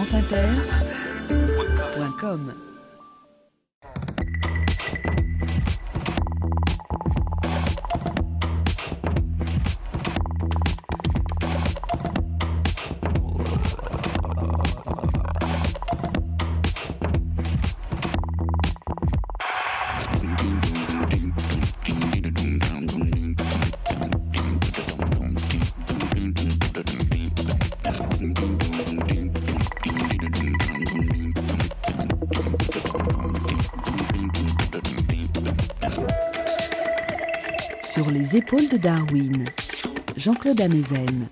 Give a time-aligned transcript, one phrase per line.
[0.00, 0.70] franceinter.com
[1.92, 2.69] Sur les
[38.52, 39.44] épaules de Darwin,
[40.16, 41.28] Jean-Claude Amezen.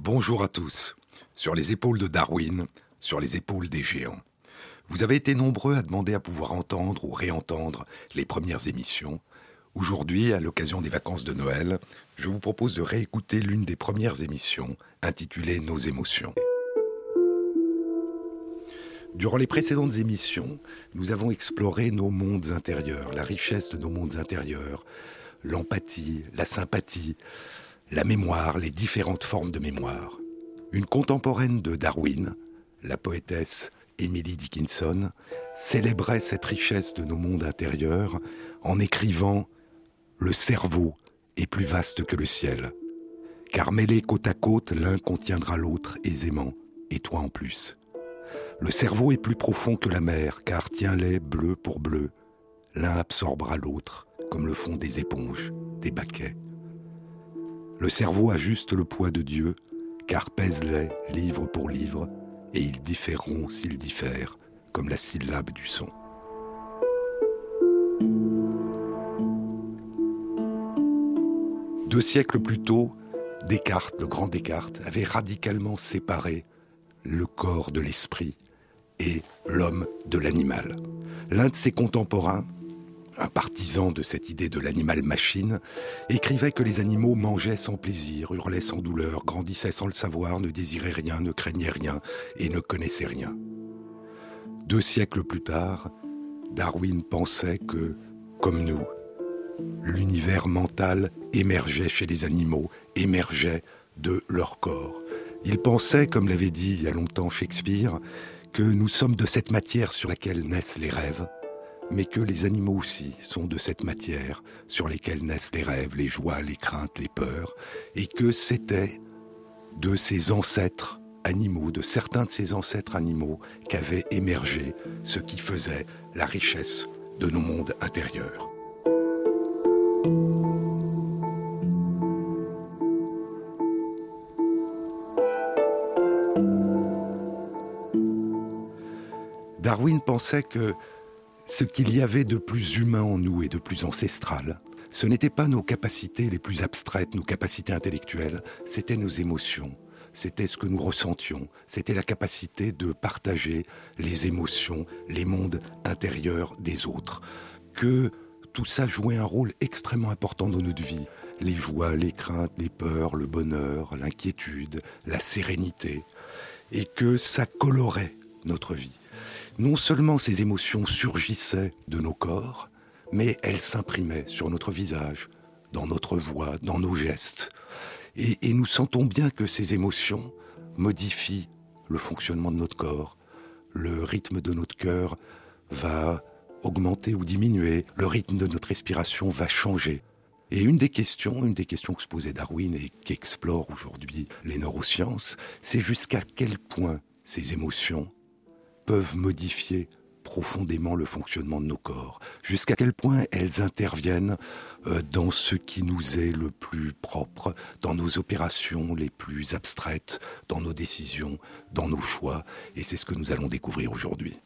[0.00, 0.96] Bonjour à tous.
[1.36, 2.66] Sur les épaules de Darwin,
[2.98, 4.18] sur les épaules des géants.
[4.88, 7.84] Vous avez été nombreux à demander à pouvoir entendre ou réentendre
[8.16, 9.20] les premières émissions.
[9.76, 11.78] Aujourd'hui, à l'occasion des vacances de Noël,
[12.16, 16.34] je vous propose de réécouter l'une des premières émissions intitulée Nos émotions.
[19.14, 20.58] Durant les précédentes émissions,
[20.94, 24.84] nous avons exploré nos mondes intérieurs, la richesse de nos mondes intérieurs,
[25.44, 27.16] l'empathie, la sympathie,
[27.92, 30.18] la mémoire, les différentes formes de mémoire.
[30.72, 32.34] Une contemporaine de Darwin,
[32.82, 35.10] la poétesse Emily Dickinson,
[35.54, 38.18] célébrait cette richesse de nos mondes intérieurs
[38.62, 39.48] en écrivant
[40.18, 40.94] Le cerveau
[41.36, 42.72] est plus vaste que le ciel,
[43.52, 46.52] car mêlés côte à côte, l'un contiendra l'autre aisément,
[46.90, 47.76] et toi en plus.
[48.60, 52.10] Le cerveau est plus profond que la mer, car tiens-les bleu pour bleu.
[52.74, 56.36] L'un absorbera l'autre, comme le font des éponges, des baquets.
[57.80, 59.56] Le cerveau a juste le poids de Dieu,
[60.06, 62.08] car pèse-les livre pour livre,
[62.52, 64.38] et ils différeront s'ils diffèrent,
[64.72, 65.88] comme la syllabe du son.
[71.88, 72.96] Deux siècles plus tôt,
[73.48, 76.44] Descartes, le grand Descartes, avait radicalement séparé
[77.04, 78.36] le corps de l'esprit
[78.98, 80.76] et l'homme de l'animal.
[81.30, 82.46] L'un de ses contemporains,
[83.16, 85.60] un partisan de cette idée de l'animal-machine,
[86.08, 90.50] écrivait que les animaux mangeaient sans plaisir, hurlaient sans douleur, grandissaient sans le savoir, ne
[90.50, 92.00] désiraient rien, ne craignaient rien
[92.38, 93.36] et ne connaissaient rien.
[94.66, 95.90] Deux siècles plus tard,
[96.52, 97.96] Darwin pensait que,
[98.40, 98.80] comme nous,
[99.82, 103.62] l'univers mental émergeait chez les animaux, émergeait
[103.96, 105.00] de leur corps.
[105.44, 108.00] Il pensait, comme l'avait dit il y a longtemps Shakespeare,
[108.52, 111.28] que nous sommes de cette matière sur laquelle naissent les rêves,
[111.90, 116.08] mais que les animaux aussi sont de cette matière sur lesquelles naissent les rêves, les
[116.08, 117.54] joies, les craintes, les peurs,
[117.94, 119.00] et que c'était
[119.80, 123.38] de ces ancêtres animaux, de certains de ces ancêtres animaux,
[123.68, 126.86] qu'avait émergé ce qui faisait la richesse
[127.18, 128.50] de nos mondes intérieurs.
[139.64, 140.74] Darwin pensait que
[141.46, 144.60] ce qu'il y avait de plus humain en nous et de plus ancestral,
[144.90, 149.74] ce n'étaient pas nos capacités les plus abstraites, nos capacités intellectuelles, c'était nos émotions,
[150.12, 153.64] c'était ce que nous ressentions, c'était la capacité de partager
[153.98, 157.22] les émotions, les mondes intérieurs des autres.
[157.72, 158.10] Que
[158.52, 161.06] tout ça jouait un rôle extrêmement important dans notre vie.
[161.40, 166.04] Les joies, les craintes, les peurs, le bonheur, l'inquiétude, la sérénité.
[166.70, 168.14] Et que ça colorait
[168.44, 168.98] notre vie
[169.58, 172.68] non seulement ces émotions surgissaient de nos corps,
[173.12, 175.28] mais elles s'imprimaient sur notre visage,
[175.72, 177.50] dans notre voix, dans nos gestes.
[178.16, 180.32] Et, nous sentons bien que ces émotions
[180.76, 181.48] modifient
[181.88, 183.16] le fonctionnement de notre corps.
[183.72, 185.16] Le rythme de notre cœur
[185.70, 186.22] va
[186.62, 190.02] augmenter ou diminuer, le rythme de notre respiration va changer.
[190.50, 194.58] Et une des questions, une des questions que se posait Darwin et qu'explorent aujourd'hui les
[194.58, 198.08] neurosciences, c'est jusqu'à quel point ces émotions
[198.86, 199.88] peuvent modifier
[200.24, 204.36] profondément le fonctionnement de nos corps, jusqu'à quel point elles interviennent
[204.86, 210.18] euh, dans ce qui nous est le plus propre, dans nos opérations les plus abstraites,
[210.48, 211.38] dans nos décisions,
[211.72, 212.44] dans nos choix,
[212.74, 214.40] et c'est ce que nous allons découvrir aujourd'hui.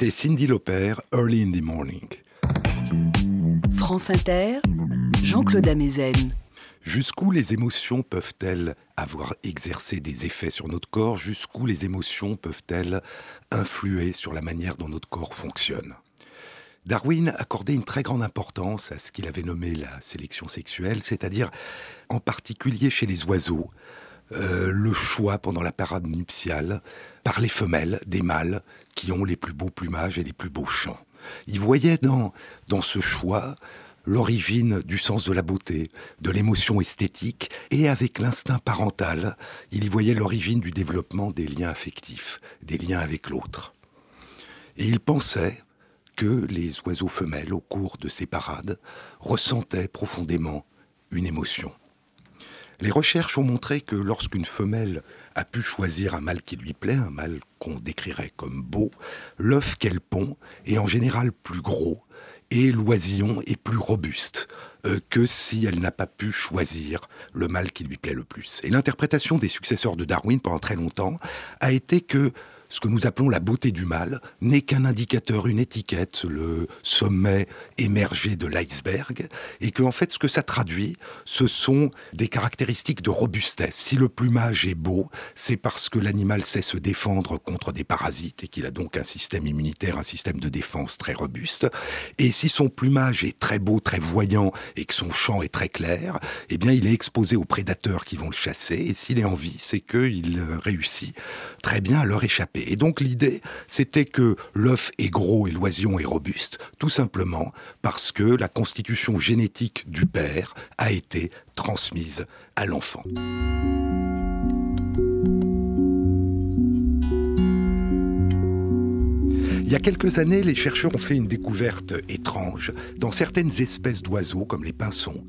[0.00, 2.08] C'était Cindy Lauper, Early in the Morning.
[3.76, 4.60] France Inter,
[5.22, 6.14] Jean-Claude Amezen.
[6.80, 11.18] Jusqu'où les émotions peuvent-elles avoir exercé des effets sur notre corps?
[11.18, 13.02] Jusqu'où les émotions peuvent-elles
[13.50, 15.94] influer sur la manière dont notre corps fonctionne?
[16.86, 21.50] Darwin accordait une très grande importance à ce qu'il avait nommé la sélection sexuelle, c'est-à-dire
[22.08, 23.68] en particulier chez les oiseaux,
[24.32, 26.80] euh, le choix pendant la parade nuptiale
[27.24, 28.62] par les femelles des mâles
[28.94, 30.98] qui ont les plus beaux plumages et les plus beaux chants.
[31.46, 32.32] Il voyait dans,
[32.68, 33.54] dans ce choix
[34.04, 35.90] l'origine du sens de la beauté,
[36.20, 39.36] de l'émotion esthétique, et avec l'instinct parental,
[39.72, 43.74] il y voyait l'origine du développement des liens affectifs, des liens avec l'autre.
[44.76, 45.62] Et il pensait
[46.16, 48.78] que les oiseaux femelles, au cours de ces parades,
[49.20, 50.64] ressentaient profondément
[51.10, 51.72] une émotion.
[52.80, 55.02] Les recherches ont montré que lorsqu'une femelle
[55.40, 58.90] a pu choisir un mâle qui lui plaît, un mâle qu'on décrirait comme beau,
[59.38, 62.04] l'œuf qu'elle pond est en général plus gros
[62.50, 64.48] et l'oisillon est plus robuste
[64.86, 68.60] euh, que si elle n'a pas pu choisir le mâle qui lui plaît le plus.
[68.64, 71.18] Et l'interprétation des successeurs de Darwin pendant très longtemps
[71.60, 72.32] a été que
[72.70, 77.46] ce que nous appelons la beauté du mâle n'est qu'un indicateur, une étiquette, le sommet
[77.76, 79.28] émergé de l'iceberg,
[79.60, 83.76] et que en fait ce que ça traduit, ce sont des caractéristiques de robustesse.
[83.76, 88.44] Si le plumage est beau, c'est parce que l'animal sait se défendre contre des parasites
[88.44, 91.66] et qu'il a donc un système immunitaire, un système de défense très robuste.
[92.18, 95.68] Et si son plumage est très beau, très voyant et que son chant est très
[95.68, 98.76] clair, eh bien il est exposé aux prédateurs qui vont le chasser.
[98.76, 101.16] Et s'il est en vie, c'est qu'il réussit
[101.62, 102.59] très bien à leur échapper.
[102.66, 107.52] Et donc l'idée, c'était que l'œuf est gros et l'oisillon est robuste, tout simplement
[107.82, 112.26] parce que la constitution génétique du père a été transmise
[112.56, 113.04] à l'enfant.
[119.70, 122.72] Il y a quelques années, les chercheurs ont fait une découverte étrange.
[122.98, 125.24] Dans certaines espèces d'oiseaux, comme les pinsons,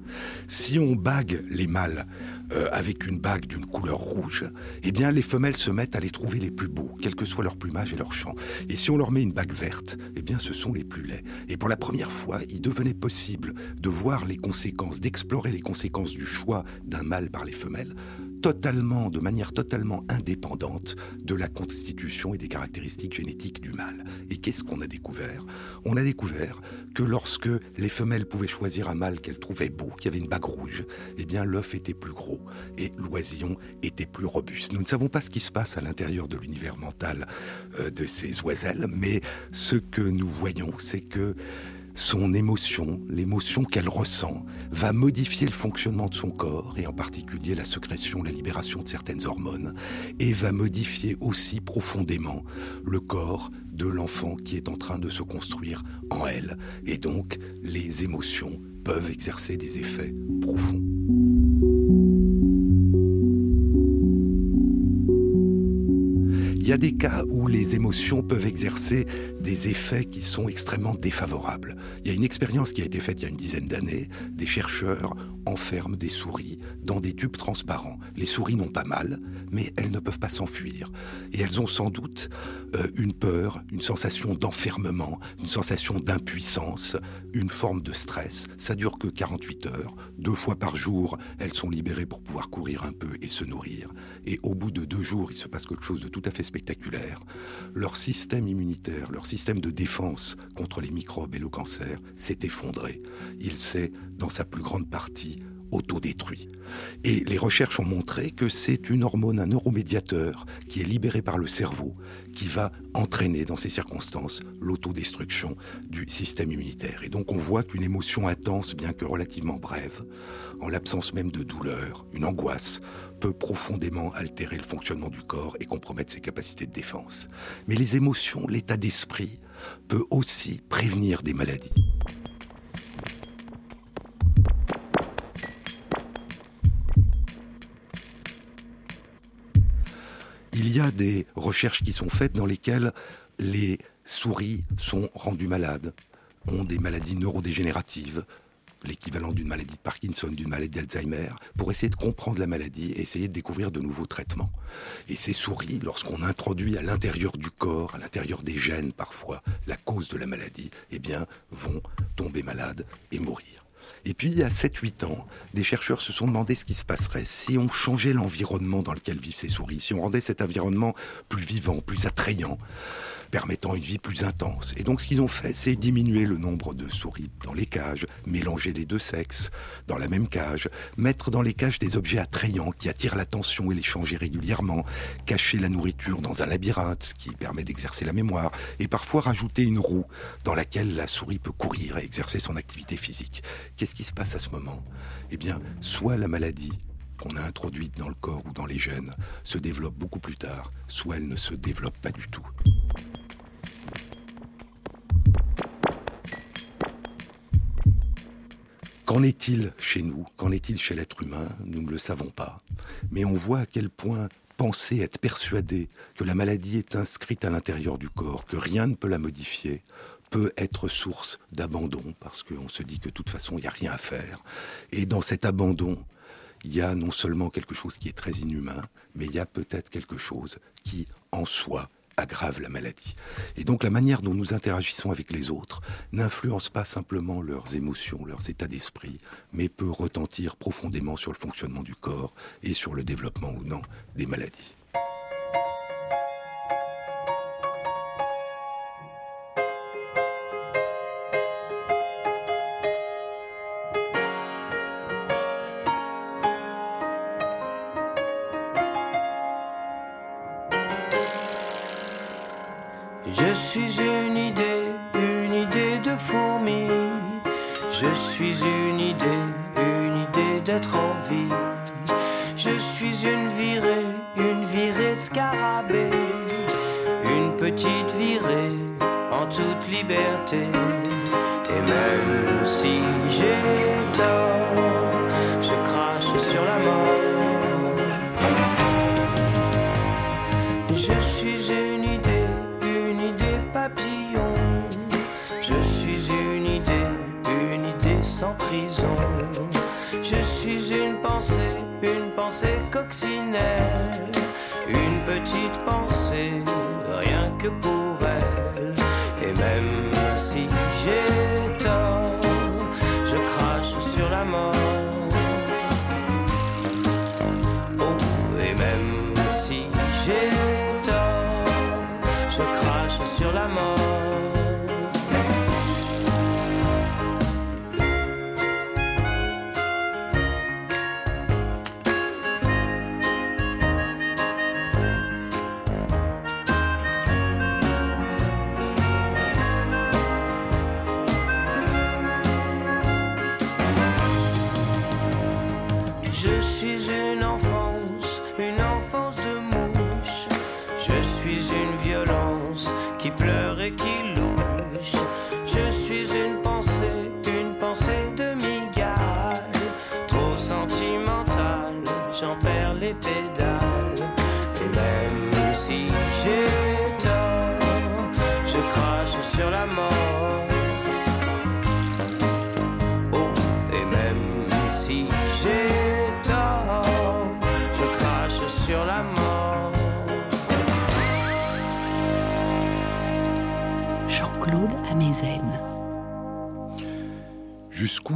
[0.47, 2.07] si on bague les mâles
[2.53, 4.45] euh, avec une bague d'une couleur rouge,
[4.83, 7.43] eh bien les femelles se mettent à les trouver les plus beaux, quel que soit
[7.43, 8.35] leur plumage et leur chant.
[8.69, 11.23] Et si on leur met une bague verte, eh bien ce sont les plus laids.
[11.49, 16.11] Et pour la première fois, il devenait possible de voir les conséquences, d'explorer les conséquences
[16.11, 17.95] du choix d'un mâle par les femelles
[18.41, 24.03] totalement, de manière totalement indépendante de la constitution et des caractéristiques génétiques du mâle.
[24.29, 25.45] Et qu'est-ce qu'on a découvert?
[25.85, 26.61] On a découvert
[26.93, 30.45] que lorsque les femelles pouvaient choisir un mâle qu'elles trouvaient beau, qui avait une bague
[30.45, 30.83] rouge,
[31.17, 32.41] eh bien l'œuf était plus gros
[32.77, 34.73] et l'oisillon était plus robuste.
[34.73, 37.27] Nous ne savons pas ce qui se passe à l'intérieur de l'univers mental
[37.79, 39.21] euh, de ces oiselles, mais
[39.51, 41.35] ce que nous voyons, c'est que
[41.93, 47.55] son émotion, l'émotion qu'elle ressent, va modifier le fonctionnement de son corps, et en particulier
[47.55, 49.73] la sécrétion, la libération de certaines hormones,
[50.19, 52.43] et va modifier aussi profondément
[52.83, 56.57] le corps de l'enfant qui est en train de se construire en elle.
[56.85, 60.90] Et donc, les émotions peuvent exercer des effets profonds.
[66.71, 69.05] Y a des cas où les émotions peuvent exercer
[69.41, 71.75] des effets qui sont extrêmement défavorables.
[71.99, 74.07] Il y a une expérience qui a été faite il y a une dizaine d'années.
[74.31, 77.99] Des chercheurs enferment des souris dans des tubes transparents.
[78.15, 79.19] Les souris n'ont pas mal,
[79.51, 80.91] mais elles ne peuvent pas s'enfuir.
[81.33, 82.29] Et elles ont sans doute
[82.75, 86.95] euh, une peur, une sensation d'enfermement, une sensation d'impuissance,
[87.33, 88.45] une forme de stress.
[88.57, 89.95] Ça dure que 48 heures.
[90.17, 93.89] Deux fois par jour, elles sont libérées pour pouvoir courir un peu et se nourrir.
[94.25, 96.43] Et au bout de deux jours, il se passe quelque chose de tout à fait
[97.73, 103.01] Leur système immunitaire, leur système de défense contre les microbes et le cancer s'est effondré.
[103.39, 105.37] Il s'est, dans sa plus grande partie,
[105.71, 106.49] autodétruit.
[107.03, 111.37] Et les recherches ont montré que c'est une hormone, un neuromédiateur qui est libéré par
[111.37, 111.95] le cerveau,
[112.31, 115.55] qui va entraîner dans ces circonstances l'autodestruction
[115.89, 117.01] du système immunitaire.
[117.03, 120.05] Et donc on voit qu'une émotion intense, bien que relativement brève,
[120.61, 122.81] en l'absence même de douleur, une angoisse,
[123.19, 127.27] peut profondément altérer le fonctionnement du corps et compromettre ses capacités de défense.
[127.67, 129.39] Mais les émotions, l'état d'esprit,
[129.87, 131.71] peut aussi prévenir des maladies.
[140.53, 142.91] Il y a des recherches qui sont faites dans lesquelles
[143.39, 145.93] les souris sont rendues malades,
[146.47, 148.25] ont des maladies neurodégénératives,
[148.83, 153.01] l'équivalent d'une maladie de Parkinson, d'une maladie d'Alzheimer, pour essayer de comprendre la maladie et
[153.01, 154.51] essayer de découvrir de nouveaux traitements.
[155.07, 159.77] Et ces souris, lorsqu'on introduit à l'intérieur du corps, à l'intérieur des gènes parfois, la
[159.77, 161.81] cause de la maladie, eh bien, vont
[162.15, 163.65] tomber malades et mourir.
[164.05, 166.85] Et puis, il y a 7-8 ans, des chercheurs se sont demandé ce qui se
[166.85, 170.95] passerait si on changeait l'environnement dans lequel vivent ces souris, si on rendait cet environnement
[171.29, 172.57] plus vivant, plus attrayant
[173.31, 174.73] permettant une vie plus intense.
[174.77, 178.05] Et donc ce qu'ils ont fait, c'est diminuer le nombre de souris dans les cages,
[178.25, 179.49] mélanger les deux sexes
[179.87, 183.75] dans la même cage, mettre dans les cages des objets attrayants qui attirent l'attention et
[183.75, 184.83] les changer régulièrement,
[185.25, 189.63] cacher la nourriture dans un labyrinthe, ce qui permet d'exercer la mémoire, et parfois rajouter
[189.63, 190.05] une roue
[190.43, 193.43] dans laquelle la souris peut courir et exercer son activité physique.
[193.77, 194.83] Qu'est-ce qui se passe à ce moment?
[195.31, 196.73] Eh bien, soit la maladie
[197.17, 200.71] qu'on a introduite dans le corps ou dans les gènes se développe beaucoup plus tard,
[200.87, 202.45] soit elle ne se développe pas du tout.
[209.11, 210.25] Qu'en est-il chez nous?
[210.37, 211.49] Qu'en est-il chez l'être humain?
[211.65, 212.61] Nous ne le savons pas.
[213.11, 217.49] Mais on voit à quel point penser, être persuadé que la maladie est inscrite à
[217.49, 219.83] l'intérieur du corps, que rien ne peut la modifier,
[220.29, 223.71] peut être source d'abandon, parce qu'on se dit que de toute façon, il n'y a
[223.71, 224.41] rien à faire.
[224.93, 226.01] Et dans cet abandon,
[226.63, 228.81] il y a non seulement quelque chose qui est très inhumain,
[229.15, 233.15] mais il y a peut-être quelque chose qui, en soi, aggrave la maladie.
[233.55, 238.25] Et donc la manière dont nous interagissons avec les autres n'influence pas simplement leurs émotions,
[238.25, 239.19] leurs états d'esprit,
[239.53, 243.81] mais peut retentir profondément sur le fonctionnement du corps et sur le développement ou non
[244.15, 244.75] des maladies.
[351.07, 354.30] Je suis une violence qui pleure et qui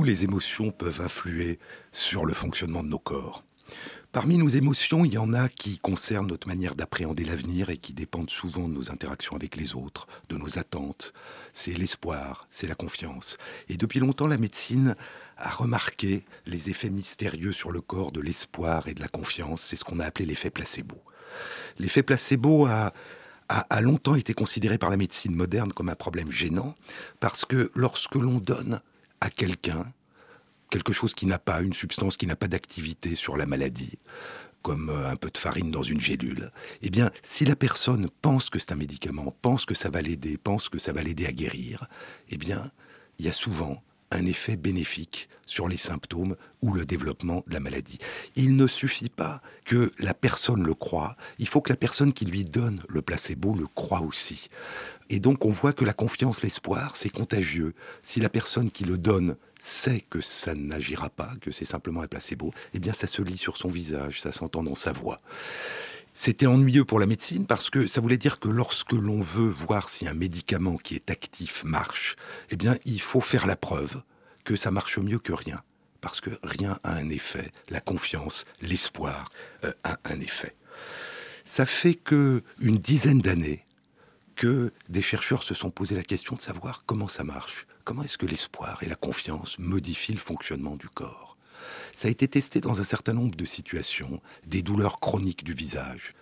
[0.04, 1.60] Les émotions peuvent influer
[1.92, 3.44] sur le fonctionnement de nos corps.
[4.12, 7.94] Parmi nos émotions, il y en a qui concernent notre manière d'appréhender l'avenir et qui
[7.94, 11.14] dépendent souvent de nos interactions avec les autres, de nos attentes.
[11.54, 13.38] C'est l'espoir, c'est la confiance.
[13.68, 14.96] Et depuis longtemps, la médecine
[15.38, 19.62] a remarqué les effets mystérieux sur le corps de l'espoir et de la confiance.
[19.62, 20.96] C'est ce qu'on a appelé l'effet placebo.
[21.78, 22.94] L'effet placebo a,
[23.50, 26.76] a longtemps été considéré par la médecine moderne comme un problème gênant,
[27.20, 28.82] parce que lorsque l'on donne
[29.26, 29.86] à quelqu'un
[30.70, 33.98] quelque chose qui n'a pas, une substance qui n'a pas d'activité sur la maladie,
[34.62, 36.52] comme euh, un peu de farine dans une gélule,
[36.82, 40.38] eh bien, si la personne pense que c'est un médicament, pense que ça va l'aider,
[40.38, 41.88] pense que ça va l'aider à guérir,
[42.30, 42.72] eh bien,
[43.20, 43.82] il y a souvent
[44.16, 48.00] un effet bénéfique sur les symptômes ou le développement de la maladie.
[48.36, 52.26] Il ne suffit pas que la personne le croie, il faut que la personne qui
[52.26, 54.50] lui donne le placebo le croie aussi.
[55.10, 57.76] Et donc on voit que la confiance, l'espoir, c'est contagieux.
[58.02, 62.08] Si la personne qui le donne sait que ça n'agira pas, que c'est simplement un
[62.08, 65.18] placebo, eh bien ça se lit sur son visage, ça s'entend dans sa voix.
[66.18, 69.90] C'était ennuyeux pour la médecine parce que ça voulait dire que lorsque l'on veut voir
[69.90, 72.16] si un médicament qui est actif marche,
[72.50, 74.02] eh bien il faut faire la preuve
[74.46, 75.62] que ça marche mieux que rien.
[76.00, 77.52] Parce que rien a un effet.
[77.68, 79.30] La confiance, l'espoir
[79.66, 80.56] euh, a un effet.
[81.44, 83.66] Ça fait que une dizaine d'années
[84.36, 87.68] que des chercheurs se sont posé la question de savoir comment ça marche.
[87.84, 91.35] Comment est-ce que l'espoir et la confiance modifient le fonctionnement du corps?
[91.94, 96.14] Ça a été testé dans un certain nombre de situations, des douleurs chroniques du visage.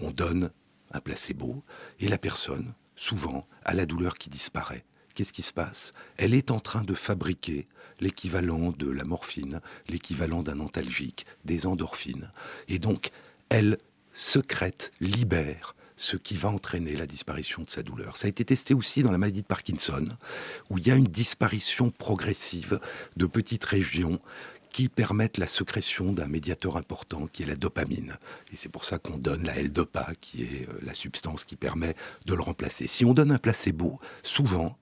[0.00, 0.50] On donne
[0.92, 1.62] un placebo
[2.00, 4.84] et la personne, souvent, a la douleur qui disparaît.
[5.14, 5.92] Qu'est-ce qui se passe?
[6.16, 7.68] Elle est en train de fabriquer
[8.00, 12.30] l'équivalent de la morphine, l'équivalent d'un antalgique, des endorphines.
[12.68, 13.10] Et donc,
[13.48, 13.78] elle
[14.12, 18.16] secrète, libère ce qui va entraîner la disparition de sa douleur.
[18.16, 20.04] Ça a été testé aussi dans la maladie de Parkinson,
[20.70, 22.80] où il y a une disparition progressive
[23.16, 24.18] de petites régions
[24.72, 28.16] qui permettent la sécrétion d'un médiateur important qui est la dopamine.
[28.52, 31.94] Et c'est pour ça qu'on donne la L-Dopa, qui est euh, la substance qui permet
[32.26, 32.86] de le remplacer.
[32.86, 34.76] Si on donne un placebo, souvent,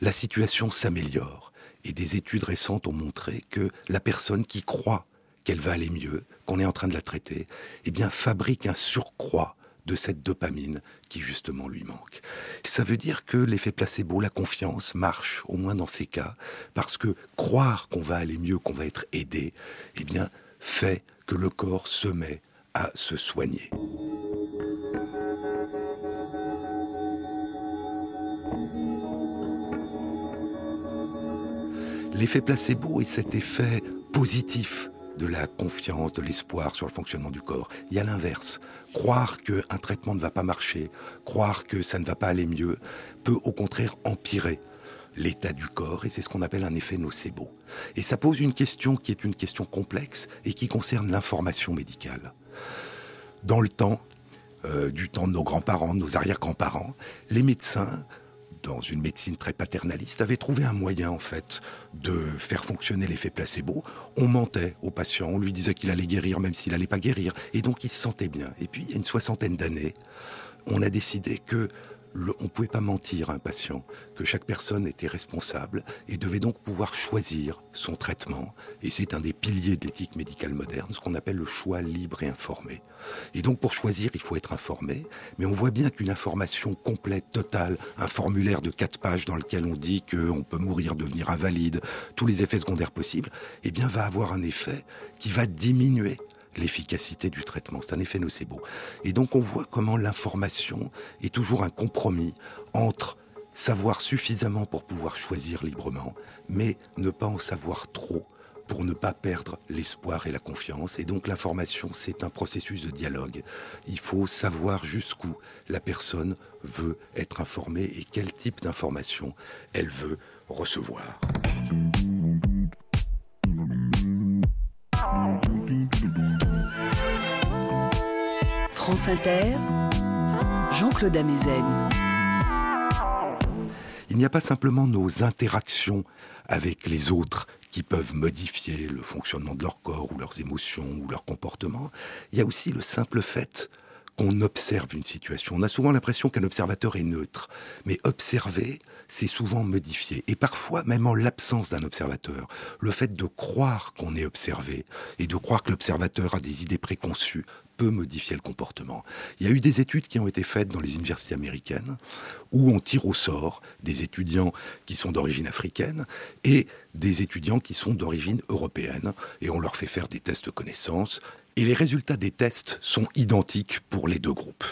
[0.00, 1.52] la situation s'améliore.
[1.84, 5.06] Et des études récentes ont montré que la personne qui croit
[5.44, 7.46] qu'elle va aller mieux, qu'on est en train de la traiter,
[7.84, 12.20] eh bien, fabrique un surcroît de cette dopamine qui justement lui manque.
[12.64, 16.34] Ça veut dire que l'effet placebo, la confiance, marche, au moins dans ces cas,
[16.74, 19.52] parce que croire qu'on va aller mieux, qu'on va être aidé,
[19.96, 22.40] eh bien, fait que le corps se met
[22.74, 23.70] à se soigner.
[32.14, 37.40] L'effet placebo est cet effet positif de la confiance, de l'espoir sur le fonctionnement du
[37.40, 37.68] corps.
[37.90, 38.60] Il y a l'inverse.
[38.92, 40.90] Croire qu'un traitement ne va pas marcher,
[41.24, 42.78] croire que ça ne va pas aller mieux,
[43.22, 44.60] peut au contraire empirer
[45.16, 47.50] l'état du corps, et c'est ce qu'on appelle un effet nocebo.
[47.96, 52.32] Et ça pose une question qui est une question complexe et qui concerne l'information médicale.
[53.44, 54.00] Dans le temps,
[54.64, 56.94] euh, du temps de nos grands-parents, de nos arrière-grands-parents,
[57.30, 58.06] les médecins
[58.64, 61.60] dans une médecine très paternaliste, avait trouvé un moyen, en fait,
[61.94, 63.84] de faire fonctionner l'effet placebo.
[64.16, 67.32] On mentait au patient, on lui disait qu'il allait guérir, même s'il n'allait pas guérir.
[67.52, 68.52] Et donc, il se sentait bien.
[68.60, 69.94] Et puis, il y a une soixantaine d'années,
[70.66, 71.68] on a décidé que
[72.14, 76.40] on ne pouvait pas mentir à un patient, que chaque personne était responsable et devait
[76.40, 78.54] donc pouvoir choisir son traitement.
[78.82, 82.22] Et c'est un des piliers de l'éthique médicale moderne, ce qu'on appelle le choix libre
[82.22, 82.82] et informé.
[83.34, 85.04] Et donc pour choisir, il faut être informé,
[85.38, 89.66] mais on voit bien qu'une information complète, totale, un formulaire de quatre pages dans lequel
[89.66, 91.80] on dit qu'on peut mourir, devenir invalide,
[92.16, 93.30] tous les effets secondaires possibles,
[93.64, 94.84] eh bien va avoir un effet
[95.18, 96.18] qui va diminuer
[96.56, 97.80] l'efficacité du traitement.
[97.80, 98.60] C'est un effet nocebo.
[99.04, 100.90] Et donc on voit comment l'information
[101.22, 102.34] est toujours un compromis
[102.72, 103.16] entre
[103.52, 106.14] savoir suffisamment pour pouvoir choisir librement,
[106.48, 108.26] mais ne pas en savoir trop
[108.66, 110.98] pour ne pas perdre l'espoir et la confiance.
[110.98, 113.42] Et donc l'information, c'est un processus de dialogue.
[113.86, 115.36] Il faut savoir jusqu'où
[115.68, 119.34] la personne veut être informée et quel type d'information
[119.72, 121.20] elle veut recevoir.
[128.84, 129.56] France Inter,
[130.78, 131.64] Jean-Claude Amezen.
[134.10, 136.04] Il n'y a pas simplement nos interactions
[136.44, 141.08] avec les autres qui peuvent modifier le fonctionnement de leur corps ou leurs émotions ou
[141.08, 141.90] leur comportement.
[142.32, 143.70] Il y a aussi le simple fait
[144.16, 145.56] qu'on observe une situation.
[145.56, 147.48] On a souvent l'impression qu'un observateur est neutre,
[147.84, 150.24] mais observer, c'est souvent modifier.
[150.28, 152.48] Et parfois, même en l'absence d'un observateur,
[152.80, 154.84] le fait de croire qu'on est observé
[155.18, 157.44] et de croire que l'observateur a des idées préconçues
[157.76, 159.04] peut modifier le comportement.
[159.40, 161.96] Il y a eu des études qui ont été faites dans les universités américaines
[162.52, 164.52] où on tire au sort des étudiants
[164.86, 166.06] qui sont d'origine africaine
[166.44, 170.50] et des étudiants qui sont d'origine européenne et on leur fait faire des tests de
[170.50, 171.20] connaissances
[171.56, 174.64] et les résultats des tests sont identiques pour les deux groupes.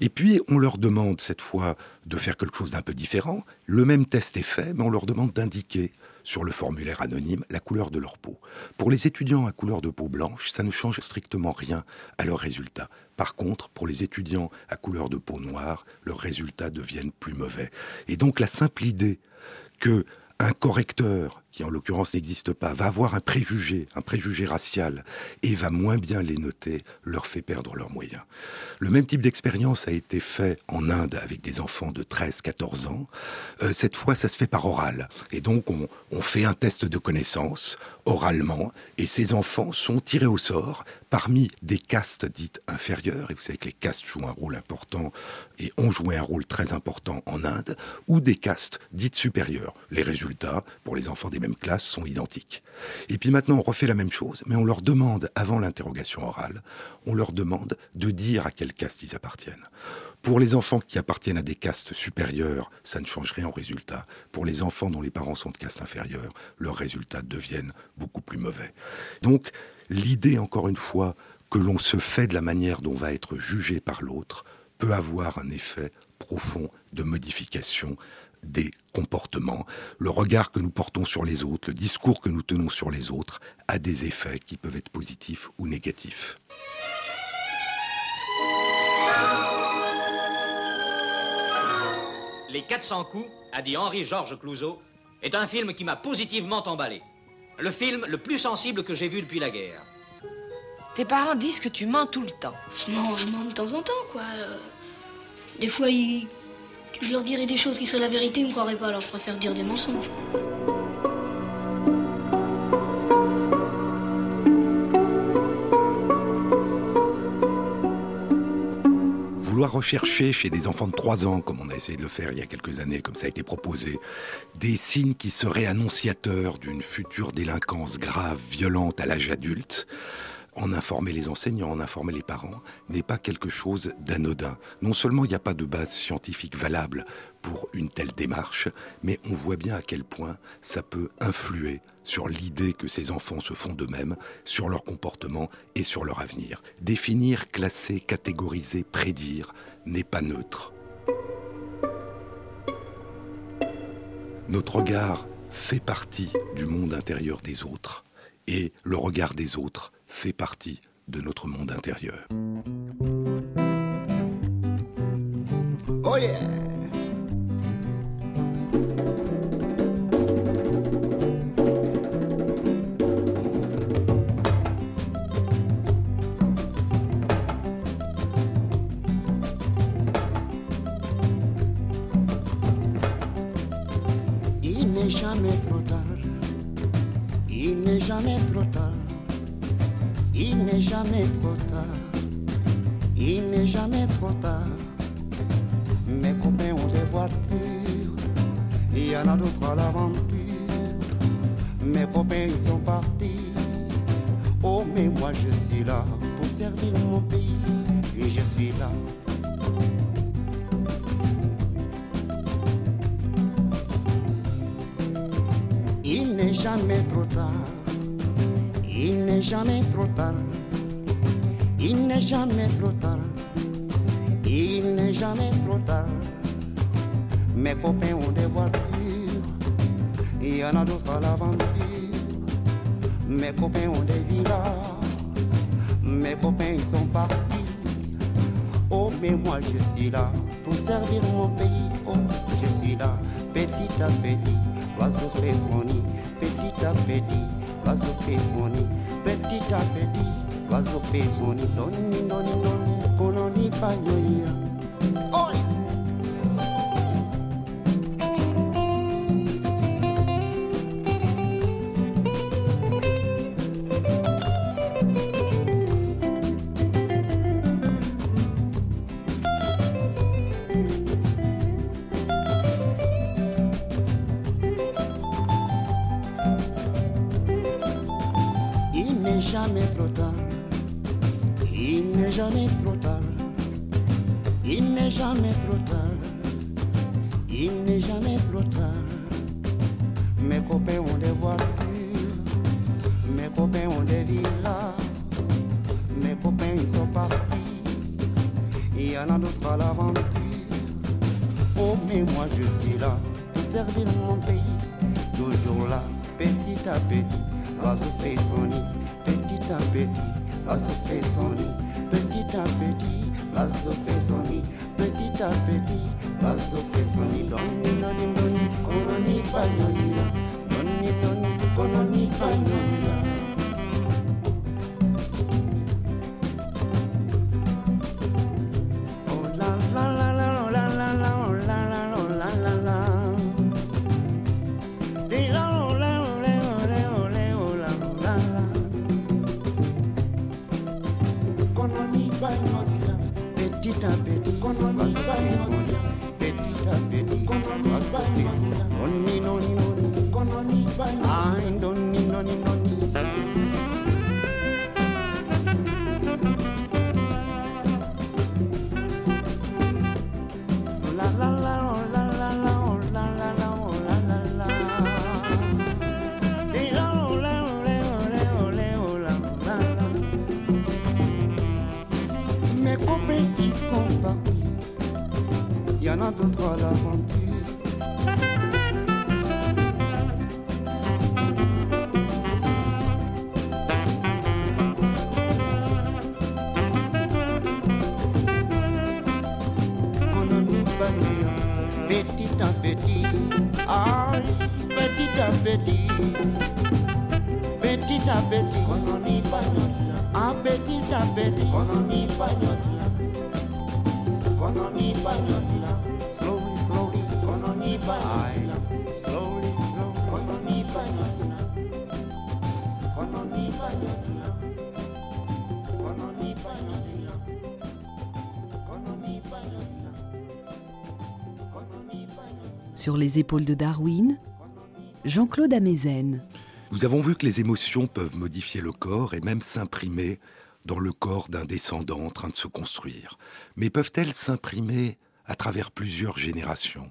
[0.00, 3.44] Et puis, on leur demande cette fois de faire quelque chose d'un peu différent.
[3.66, 5.92] Le même test est fait, mais on leur demande d'indiquer
[6.24, 8.38] sur le formulaire anonyme la couleur de leur peau.
[8.76, 11.84] Pour les étudiants à couleur de peau blanche, ça ne change strictement rien
[12.18, 12.88] à leurs résultats.
[13.16, 17.70] Par contre, pour les étudiants à couleur de peau noire, leurs résultats deviennent plus mauvais.
[18.08, 19.18] Et donc la simple idée
[19.80, 20.04] que
[20.38, 25.04] un correcteur, qui en l'occurrence n'existe pas, va avoir un préjugé, un préjugé racial,
[25.42, 28.22] et va moins bien les noter, leur fait perdre leurs moyens.
[28.80, 33.06] Le même type d'expérience a été fait en Inde avec des enfants de 13-14 ans.
[33.62, 35.08] Euh, cette fois, ça se fait par oral.
[35.30, 40.26] Et donc, on, on fait un test de connaissance oralement, et ces enfants sont tirés
[40.26, 44.32] au sort parmi des castes dites inférieures, et vous savez que les castes jouent un
[44.32, 45.12] rôle important,
[45.58, 47.76] et ont joué un rôle très important en Inde,
[48.08, 49.74] ou des castes dites supérieures.
[49.90, 52.62] Les résultats, pour les enfants des mêmes classes, sont identiques.
[53.08, 56.62] Et puis maintenant, on refait la même chose, mais on leur demande, avant l'interrogation orale,
[57.06, 59.64] on leur demande de dire à quelle caste ils appartiennent.
[60.22, 64.06] Pour les enfants qui appartiennent à des castes supérieures, ça ne change rien au résultat.
[64.30, 68.38] Pour les enfants dont les parents sont de caste inférieure, leurs résultats deviennent beaucoup plus
[68.38, 68.72] mauvais.
[69.22, 69.50] Donc,
[69.90, 71.14] l'idée, encore une fois,
[71.50, 74.44] que l'on se fait de la manière dont va être jugé par l'autre
[74.78, 77.96] peut avoir un effet profond de modification
[78.42, 79.66] des comportements.
[79.98, 83.10] Le regard que nous portons sur les autres, le discours que nous tenons sur les
[83.10, 86.38] autres a des effets qui peuvent être positifs ou négatifs.
[92.50, 94.80] Les 400 coups, a dit Henri-Georges Clouzot,
[95.22, 97.02] est un film qui m'a positivement emballé.
[97.58, 99.82] Le film le plus sensible que j'ai vu depuis la guerre.
[100.94, 102.52] Tes parents disent que tu mens tout le temps.
[102.88, 104.22] Non, je mens de temps en temps, quoi.
[105.60, 106.28] Des fois, ils-
[107.00, 109.08] je leur dirais des choses qui seraient la vérité, ils me croiraient pas, alors je
[109.08, 110.10] préfère dire des mensonges.
[119.40, 122.32] Vouloir rechercher chez des enfants de 3 ans, comme on a essayé de le faire
[122.32, 124.00] il y a quelques années, comme ça a été proposé,
[124.58, 129.86] des signes qui seraient annonciateurs d'une future délinquance grave, violente à l'âge adulte,
[130.54, 134.58] en informer les enseignants, en informer les parents, n'est pas quelque chose d'anodin.
[134.82, 137.06] Non seulement il n'y a pas de base scientifique valable
[137.40, 138.68] pour une telle démarche,
[139.02, 143.40] mais on voit bien à quel point ça peut influer sur l'idée que ces enfants
[143.40, 146.62] se font d'eux-mêmes, sur leur comportement et sur leur avenir.
[146.80, 149.54] Définir, classer, catégoriser, prédire
[149.86, 150.72] n'est pas neutre.
[154.48, 158.04] Notre regard fait partie du monde intérieur des autres
[158.46, 162.28] et le regard des autres fait partie de notre monde intérieur.
[166.04, 166.38] Oh yeah!
[184.62, 185.98] Il n'est jamais trop tard.
[187.50, 188.91] Il n'est jamais trop tard.
[190.52, 191.84] Il n'est jamais trop tard.
[193.16, 194.66] Il n'est jamais trop tard.
[196.06, 196.74] Mes copains
[197.10, 198.16] voitures,
[198.94, 200.26] il y en a d'autres à l'aventure.
[201.82, 203.52] Mes copains ils sont partis.
[204.62, 206.04] Oh mais moi je suis là
[206.36, 207.56] pour servir mon pays.
[208.18, 208.90] Et je suis là.
[216.04, 217.81] Il n'est jamais trop tard.
[219.52, 220.34] Il n'est jamais trop tard.
[221.78, 223.18] Il n'est jamais trop tard.
[224.46, 226.06] Il n'est jamais trop tard.
[227.54, 229.42] Mes copains ont des voitures.
[230.40, 231.66] Il y en a d'autres à l'aventure.
[233.28, 234.96] Mes copains ont des villas.
[236.02, 237.76] Mes copains ils sont partis.
[238.88, 240.32] Oh mais moi je suis là
[240.64, 241.90] pour servir mon pays.
[242.06, 242.14] Oh
[242.52, 243.18] je suis là
[243.52, 244.56] petit à petit.
[244.98, 246.02] L'oiseau fait son nid
[246.40, 247.44] petit à petit.
[247.84, 248.88] L'oiseau fait son nid
[249.24, 250.32] petit à petit.
[250.70, 251.68] L'oiseau fait son nid.
[251.76, 253.70] Noni noni noni kononi
[284.64, 285.98] Il n'est jamais trop tard.
[287.50, 289.04] Il n'est jamais trop tard.
[290.38, 291.66] Mes copains ont des voitures.
[293.36, 294.94] Mes copains ont des villas.
[296.22, 297.82] Mes copains ils sont partis.
[298.96, 300.22] Il y en a d'autres à l'aventure.
[301.78, 303.16] Oh mais moi je suis là
[303.52, 304.78] pour servir mon pays.
[305.36, 306.02] Toujours là,
[306.38, 307.42] petit à petit.
[307.82, 308.84] L'oiseau fait son nid,
[309.24, 310.08] petit à petit.
[310.64, 311.74] L'oiseau fait son nid,
[312.12, 313.32] petit à petit.
[313.54, 314.62] L'oiseau fait son nid,
[314.96, 316.06] petit à petit.
[316.40, 317.48] L'oiseau fait son nid.
[317.48, 320.24] Doni, doni, doni, kononi panyoira.
[320.70, 323.31] Doni, doni, kononi panyoira.
[400.62, 401.00] Petit
[406.30, 407.62] slowly, slowly, slowly,
[409.18, 409.72] slowly.
[422.94, 424.36] Sur les épaules de Darwin,
[425.24, 426.40] Jean-Claude Amezen.
[426.92, 430.38] Nous avons vu que les émotions peuvent modifier le corps et même s'imprimer
[430.84, 433.38] dans le corps d'un descendant en train de se construire.
[433.76, 437.10] Mais peuvent-elles s'imprimer à travers plusieurs générations?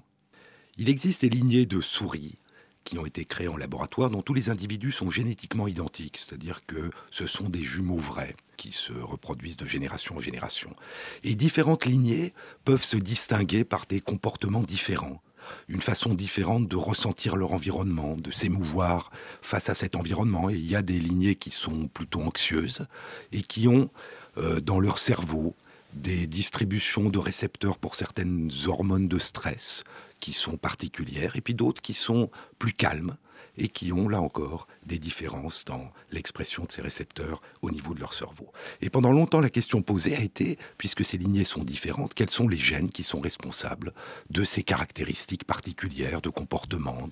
[0.78, 2.38] Il existe des lignées de souris
[2.84, 6.90] qui ont été créées en laboratoire dont tous les individus sont génétiquement identiques, c'est-à-dire que
[7.10, 10.76] ce sont des jumeaux vrais qui se reproduisent de génération en génération.
[11.24, 15.20] Et différentes lignées peuvent se distinguer par des comportements différents
[15.68, 19.10] une façon différente de ressentir leur environnement, de s'émouvoir
[19.40, 20.50] face à cet environnement.
[20.50, 22.86] Et il y a des lignées qui sont plutôt anxieuses
[23.32, 23.90] et qui ont
[24.38, 25.54] euh, dans leur cerveau
[25.94, 29.84] des distributions de récepteurs pour certaines hormones de stress
[30.20, 33.16] qui sont particulières, et puis d'autres qui sont plus calmes
[33.58, 38.00] et qui ont là encore des différences dans l'expression de ces récepteurs au niveau de
[38.00, 38.50] leur cerveau.
[38.80, 42.48] Et pendant longtemps, la question posée a été, puisque ces lignées sont différentes, quels sont
[42.48, 43.92] les gènes qui sont responsables
[44.30, 47.08] de ces caractéristiques particulières de comportement,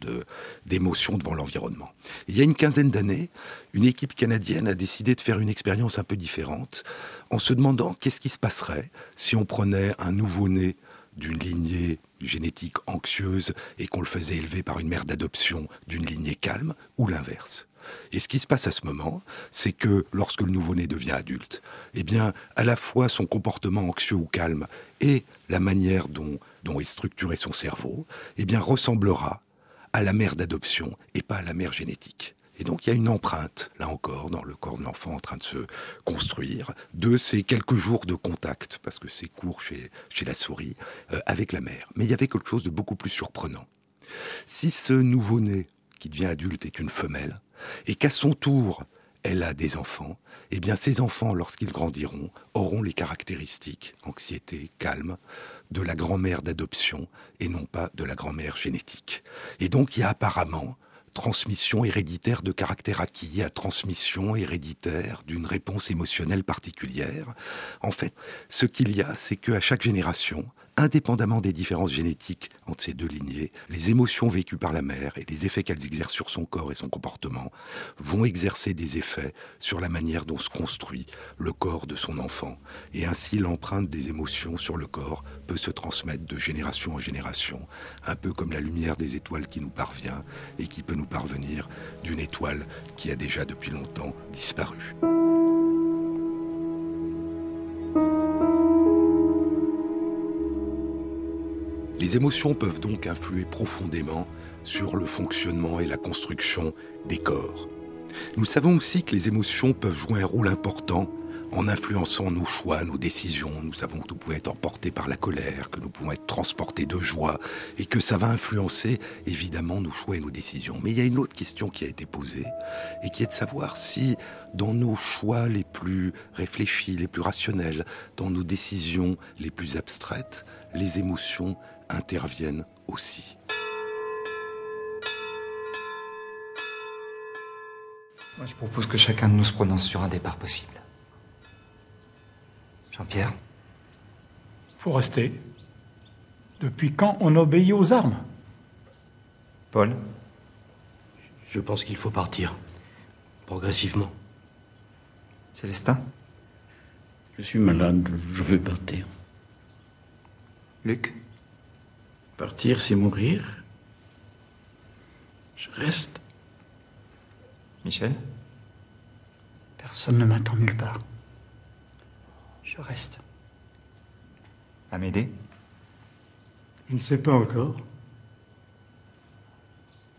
[0.67, 1.93] d'émotion devant l'environnement?
[2.29, 3.31] Il y a une quinzaine d'années,
[3.73, 6.85] une équipe canadienne a décidé de faire une expérience un peu différente
[7.31, 10.77] en se demandant qu'est-ce qui se passerait si on prenait un nouveau-né
[11.17, 16.35] d'une lignée génétique anxieuse et qu'on le faisait élever par une mère d'adoption d'une lignée
[16.35, 17.67] calme, ou l'inverse.
[18.13, 21.63] Et ce qui se passe à ce moment, c'est que lorsque le nouveau-né devient adulte,
[21.95, 24.67] eh bien, à la fois son comportement anxieux ou calme
[25.01, 26.39] et la manière dont,
[26.79, 28.07] est structuré son cerveau,
[28.37, 29.41] eh bien, ressemblera
[29.93, 32.37] à la mère d'adoption et pas à la mère génétique.
[32.61, 35.19] Et donc il y a une empreinte, là encore, dans le corps de l'enfant en
[35.19, 35.67] train de se
[36.05, 39.91] construire, de ces quelques jours de contact, parce que c'est court chez,
[40.27, 40.77] la souris,
[41.13, 41.89] euh, avec la mère.
[41.97, 43.67] Mais il y avait quelque chose de beaucoup plus surprenant.
[44.47, 45.69] Si ce nouveau-né
[45.99, 47.41] qui devient adulte est une femelle,
[47.87, 48.85] et qu'à son tour,
[49.23, 50.19] elle a des enfants,
[50.51, 55.17] eh bien ces enfants, lorsqu'ils grandiront, auront les caractéristiques, anxiété, calme,
[55.71, 59.23] de la grand-mère d'adoption et non pas de la grand-mère génétique.
[59.61, 60.77] Et donc il y a apparemment
[61.15, 67.35] transmission héréditaire de caractère acquis à transmission héréditaire d'une réponse émotionnelle particulière.
[67.81, 68.15] En fait,
[68.49, 70.47] ce qu'il y a, c'est qu'à chaque génération,
[70.81, 75.25] indépendamment des différences génétiques entre ces deux lignées, les émotions vécues par la mère et
[75.29, 77.53] les effets qu'elles exercent sur son corps et son comportement
[77.99, 81.07] vont exercer des effets sur la manière dont se construit
[81.39, 82.59] le corps de son enfant.
[82.95, 87.67] Et ainsi, l'empreinte des émotions sur le corps peut se transmettre de génération en génération,
[88.07, 90.25] un peu comme la lumière des étoiles qui nous parvient
[90.59, 91.69] et qui peut nous parvenir
[92.03, 92.67] d'une étoile
[92.97, 94.95] qui a déjà depuis longtemps disparu.
[102.01, 104.27] Les émotions peuvent donc influer profondément
[104.65, 106.73] sur le fonctionnement et la construction
[107.07, 107.69] des corps.
[108.39, 111.11] Nous savons aussi que les émotions peuvent jouer un rôle important
[111.53, 113.53] en influençant nos choix, nos décisions.
[113.63, 116.87] Nous savons que nous pouvons être emportés par la colère, que nous pouvons être transportés
[116.87, 117.39] de joie,
[117.77, 120.81] et que ça va influencer évidemment nos choix et nos décisions.
[120.83, 122.47] Mais il y a une autre question qui a été posée,
[123.05, 124.17] et qui est de savoir si
[124.55, 127.85] dans nos choix les plus réfléchis, les plus rationnels,
[128.17, 131.57] dans nos décisions les plus abstraites, les émotions
[131.91, 133.37] interviennent aussi.
[138.39, 140.73] Moi, je propose que chacun de nous se prononce sur un départ possible.
[142.91, 143.35] Jean-Pierre
[144.79, 145.39] Faut rester.
[146.61, 148.19] Depuis quand on obéit aux armes?
[149.71, 149.95] Paul
[151.51, 152.55] Je pense qu'il faut partir.
[153.47, 154.11] Progressivement.
[155.53, 156.01] Célestin
[157.39, 159.07] Je suis malade, je veux partir.
[160.85, 161.13] Luc
[162.41, 163.45] Partir, c'est mourir.
[165.59, 166.19] Je reste.
[167.85, 168.15] Michel?
[169.77, 171.01] Personne ne m'attend nulle part.
[172.65, 173.19] Je reste.
[174.91, 175.31] Amédée?
[176.89, 177.77] Je ne sais pas encore.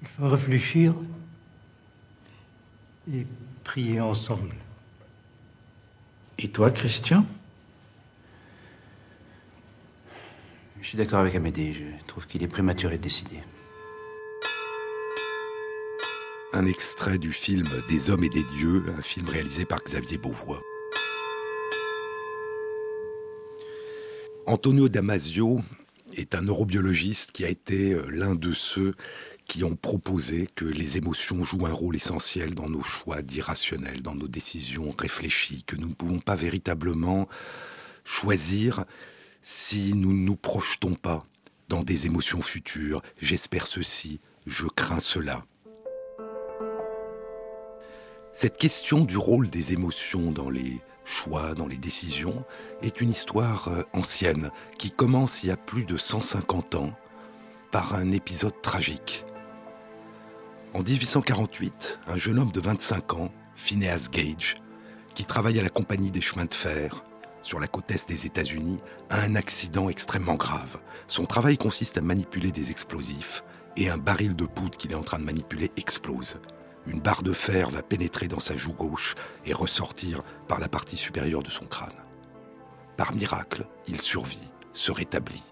[0.04, 0.94] Il faut réfléchir
[3.12, 3.26] et
[3.64, 4.54] prier ensemble.
[6.38, 7.26] Et toi, Christian?
[10.82, 11.74] Je suis d'accord avec Amédée.
[11.74, 13.38] Je trouve qu'il est prématuré de décider.
[16.54, 20.62] Un extrait du film Des hommes et des dieux, un film réalisé par Xavier Beauvois.
[24.48, 25.62] Antonio Damasio
[26.18, 28.96] est un neurobiologiste qui a été euh, l'un de ceux
[29.46, 34.16] qui ont proposé que les émotions jouent un rôle essentiel dans nos choix d'irrationnels, dans
[34.16, 37.30] nos décisions réfléchies, que nous ne pouvons pas véritablement
[38.04, 38.86] choisir
[39.42, 41.26] si nous ne nous projetons pas
[41.68, 43.02] dans des émotions futures.
[43.22, 45.44] J'espère ceci, je crains cela.
[48.34, 52.46] Cette question du rôle des émotions dans les choix, dans les décisions,
[52.82, 56.94] est une histoire euh, ancienne qui commence il y a plus de 150 ans
[57.72, 59.26] par un épisode tragique.
[60.74, 64.62] En 1848, un jeune homme de 25 ans, Phineas Gage,
[65.14, 67.04] qui travaille à la compagnie des chemins de fer
[67.44, 70.80] sur la côte est des États-Unis, a un accident extrêmement grave.
[71.08, 73.44] Son travail consiste à manipuler des explosifs
[73.78, 76.38] et un baril de poudre qu'il est en train de manipuler explose.
[76.88, 80.98] Une barre de fer va pénétrer dans sa joue gauche et ressortir par la partie
[80.98, 81.90] supérieure de son crâne.
[82.98, 85.44] Par miracle, il survit, se rétablit.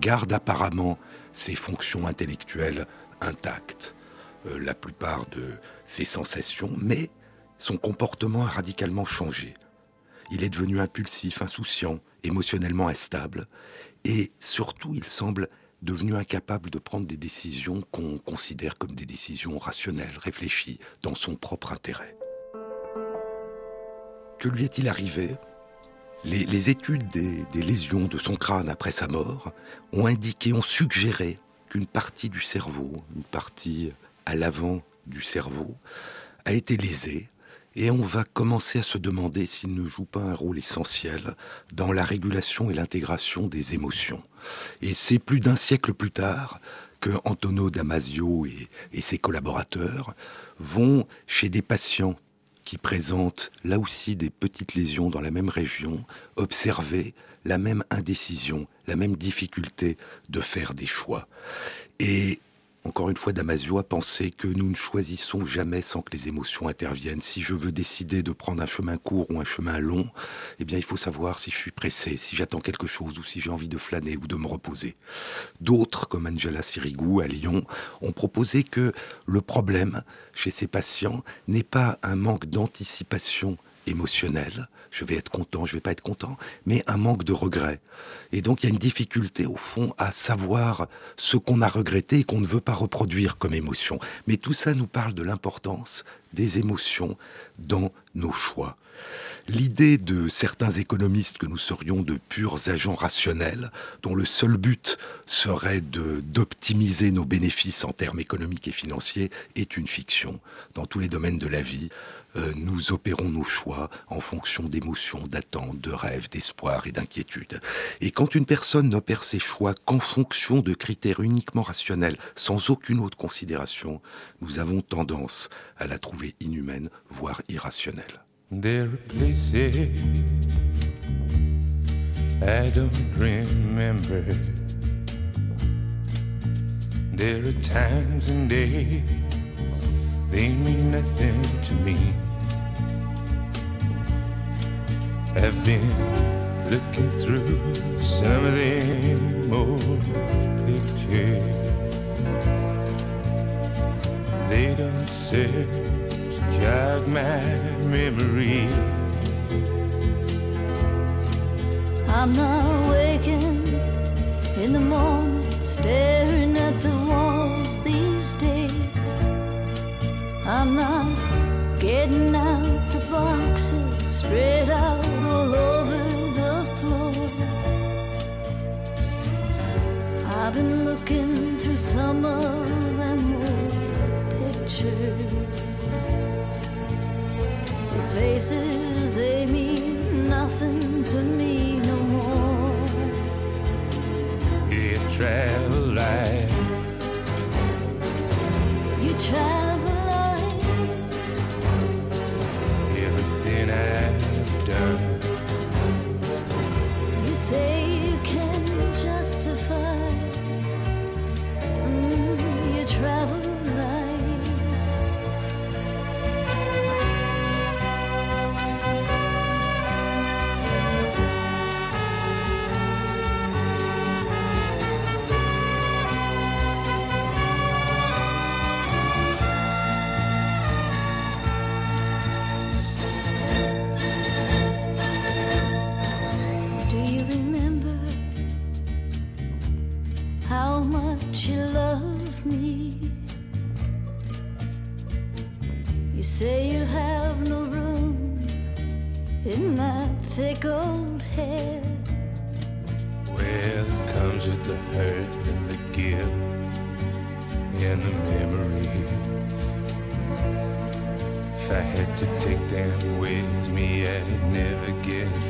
[0.00, 0.98] Garde apparemment
[1.32, 2.86] ses fonctions intellectuelles
[3.20, 3.94] intactes,
[4.46, 5.44] euh, la plupart de
[5.84, 7.10] ses sensations, mais
[7.58, 9.54] son comportement a radicalement changé.
[10.30, 13.46] Il est devenu impulsif, insouciant, émotionnellement instable,
[14.04, 15.48] et surtout il semble
[15.82, 21.36] devenu incapable de prendre des décisions qu'on considère comme des décisions rationnelles, réfléchies, dans son
[21.36, 22.16] propre intérêt.
[24.38, 25.36] Que lui est-il arrivé?
[26.24, 29.52] Les, études des, des lésions de son crâne après sa mort
[29.92, 33.92] ont indiqué, ont suggéré qu'une partie du cerveau, une partie
[34.26, 35.76] à l'avant du cerveau,
[36.44, 37.28] a été lésée
[37.80, 41.36] Et on va commencer à se demander s'il ne joue pas un rôle essentiel
[41.72, 44.20] dans la régulation et l'intégration des émotions.
[44.82, 46.60] Et c'est plus d'un siècle plus tard
[46.98, 50.16] que Antonio Damasio et, et ses collaborateurs
[50.58, 52.16] vont chez des patients
[52.64, 56.04] qui présentent là aussi des petites lésions dans la même région,
[56.34, 57.14] observer
[57.44, 59.96] la même indécision, la même difficulté
[60.30, 61.28] de faire des choix.
[62.00, 62.40] Et
[62.84, 66.68] encore une fois, Damasio a pensé que nous ne choisissons jamais sans que les émotions
[66.68, 67.20] interviennent.
[67.20, 70.08] Si je veux décider de prendre un chemin court ou un chemin long,
[70.58, 73.40] eh bien, il faut savoir si je suis pressé, si j'attends quelque chose ou si
[73.40, 74.96] j'ai envie de flâner ou de me reposer.
[75.60, 77.64] D'autres, comme Angela Sirigu à Lyon,
[78.00, 78.92] ont proposé que
[79.26, 80.02] le problème
[80.32, 83.58] chez ces patients n'est pas un manque d'anticipation
[83.88, 86.36] émotionnelle, je vais être content, je vais pas être content,
[86.66, 87.80] mais un manque de regret.
[88.32, 92.20] Et donc il y a une difficulté au fond à savoir ce qu'on a regretté
[92.20, 93.98] et qu'on ne veut pas reproduire comme émotion.
[94.26, 97.16] Mais tout ça nous parle de l'importance des émotions
[97.58, 98.76] dans nos choix.
[99.48, 103.70] L'idée de certains économistes que nous serions de purs agents rationnels,
[104.02, 109.86] dont le seul but serait d'optimiser nos bénéfices en termes économiques et financiers, est une
[109.86, 110.38] fiction.
[110.74, 111.88] Dans tous les domaines de la vie,
[112.38, 117.60] euh, nous opérons nos choix en fonction d'émotions, d'attentes, de rêves, d'espoir et d'inquiétudes.
[118.00, 123.00] Et quand une personne n'opère ses choix qu'en fonction de critères uniquement rationnels, sans aucune
[123.00, 124.00] autre considération,
[124.40, 128.22] nous avons tendance à la trouver inhumaine, voire irrationnelle.
[128.50, 128.88] There
[132.40, 134.24] I don't remember.
[137.12, 139.02] There are times and days
[140.30, 142.27] they mean nothing to me.
[145.36, 145.88] I've been
[146.70, 150.02] looking through some of them old
[150.66, 151.56] pictures.
[154.48, 157.40] They don't serve to jog my
[157.86, 158.68] memory.
[162.08, 163.66] I'm not waking
[164.56, 168.72] in the morning, staring at the walls these days.
[170.46, 171.06] I'm not
[171.78, 172.57] getting out
[180.58, 185.32] been looking through some of them old pictures.
[187.92, 192.74] Those faces, they mean nothing to me no more.
[194.74, 196.47] You travel light,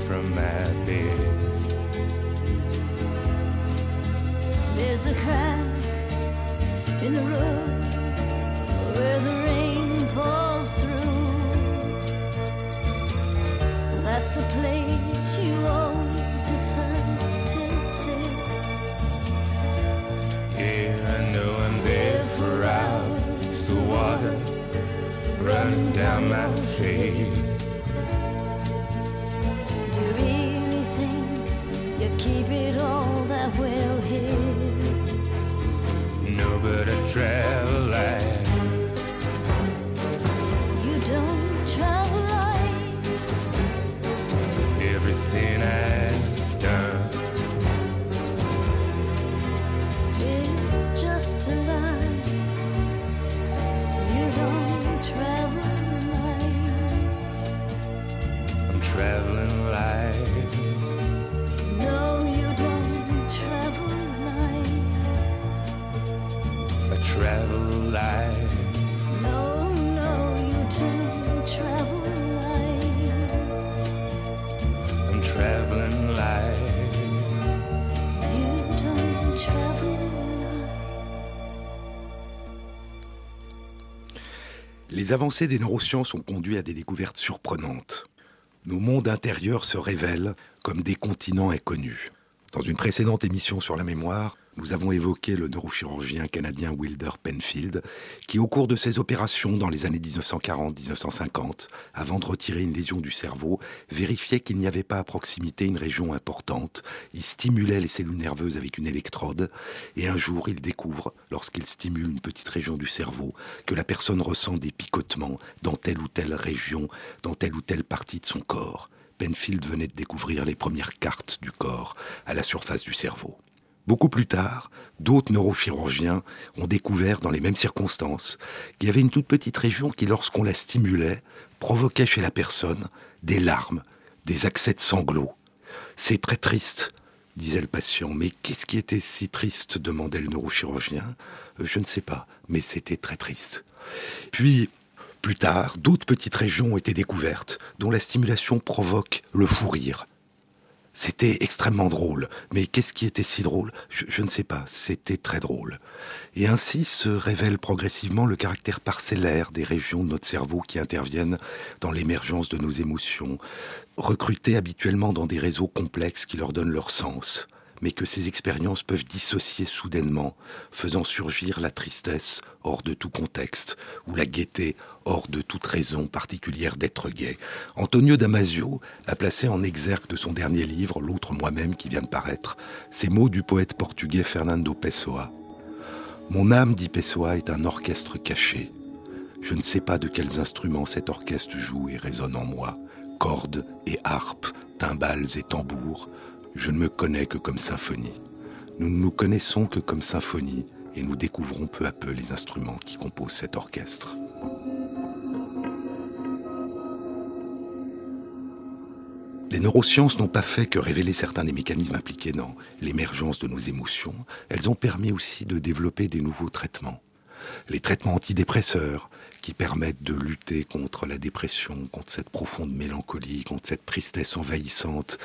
[0.07, 1.19] from my bed.
[4.77, 5.67] There's a crack
[7.03, 7.85] in the road
[8.97, 11.19] where the rain pours through.
[14.03, 18.33] That's the place you always decide to sit.
[20.57, 23.67] Yeah, I know I'm there for hours.
[23.67, 24.37] The water
[25.41, 26.49] running down my
[26.79, 27.48] face.
[85.09, 88.05] Les avancées des neurosciences ont conduit à des découvertes surprenantes.
[88.67, 92.13] Nos mondes intérieurs se révèlent comme des continents inconnus.
[92.53, 97.81] Dans une précédente émission sur la mémoire, nous avons évoqué le neurochirurgien canadien Wilder Penfield,
[98.27, 103.01] qui au cours de ses opérations dans les années 1940-1950, avant de retirer une lésion
[103.01, 106.83] du cerveau, vérifiait qu'il n'y avait pas à proximité une région importante.
[107.15, 109.49] Il stimulait les cellules nerveuses avec une électrode,
[109.97, 113.35] et un jour il découvre, lorsqu'il stimule une petite région du cerveau,
[113.65, 116.89] que la personne ressent des picotements dans telle ou telle région,
[117.23, 118.91] dans telle ou telle partie de son corps.
[119.19, 121.95] Penfield venait de découvrir les premières cartes du corps
[122.27, 123.39] à la surface du cerveau.
[123.89, 124.71] Beaucoup plus tard,
[125.01, 126.23] d'autres neurochirurgiens
[126.59, 128.37] ont découvert dans les mêmes circonstances
[128.79, 131.23] qu'il y avait une toute petite région qui, lorsqu'on la stimulait,
[131.59, 132.89] provoquait chez la personne
[133.23, 133.83] des larmes,
[134.27, 135.33] des accès de sanglots.
[135.97, 136.93] C'est très triste,
[137.35, 138.11] disait le patient.
[138.11, 139.79] Mais qu'est-ce qui était si triste?
[139.79, 141.17] demandait le neurochirurgien.
[141.59, 143.65] Euh, Je ne sais pas, mais c'était très triste.
[144.33, 144.69] Puis,
[145.23, 150.08] plus tard, d'autres petites régions ont été découvertes, dont la stimulation provoque le fou rire.
[151.01, 152.29] C'était extrêmement drôle.
[152.53, 153.71] Mais qu'est-ce qui était si drôle?
[153.89, 154.65] Je, ne sais pas.
[154.67, 155.79] C'était très drôle.
[156.35, 161.39] Et ainsi se révèle progressivement le caractère parcellaire des régions de notre cerveau qui interviennent
[161.81, 163.39] dans l'émergence de nos émotions,
[163.97, 167.47] recrutées habituellement dans des réseaux complexes qui leur donnent leur sens
[167.81, 170.37] mais que ces expériences peuvent dissocier soudainement,
[170.73, 173.77] faisant surgir la tristesse hors de tout contexte,
[174.09, 174.77] ou la gaieté
[175.09, 177.39] hors de toute raison particulière d'être gai.
[177.77, 182.07] Antonio Damasio a placé en exergue de son dernier livre, L'autre moi-même qui vient de
[182.07, 182.57] paraître,
[182.91, 185.33] ces mots du poète portugais Fernando Pessoa.
[186.29, 188.71] Mon âme, dit Pessoa, est un orchestre caché.
[189.41, 192.75] Je ne sais pas de quels instruments cet orchestre joue et résonne en moi.
[193.19, 194.49] Cordes et harpes,
[194.79, 196.11] timbales et tambours,
[196.55, 198.21] je ne me connais que comme symphonie.
[198.79, 202.79] Nous ne nous connaissons que comme symphonie et nous découvrons peu à peu les instruments
[202.85, 204.15] qui composent cet orchestre.
[209.51, 213.59] Les neurosciences n'ont pas fait que révéler certains des mécanismes impliqués dans l'émergence de nos
[213.59, 214.15] émotions,
[214.51, 217.01] elles ont permis aussi de développer des nouveaux traitements.
[217.69, 219.09] Les traitements antidépresseurs,
[219.41, 225.19] qui permettent de lutter contre la dépression, contre cette profonde mélancolie, contre cette tristesse envahissante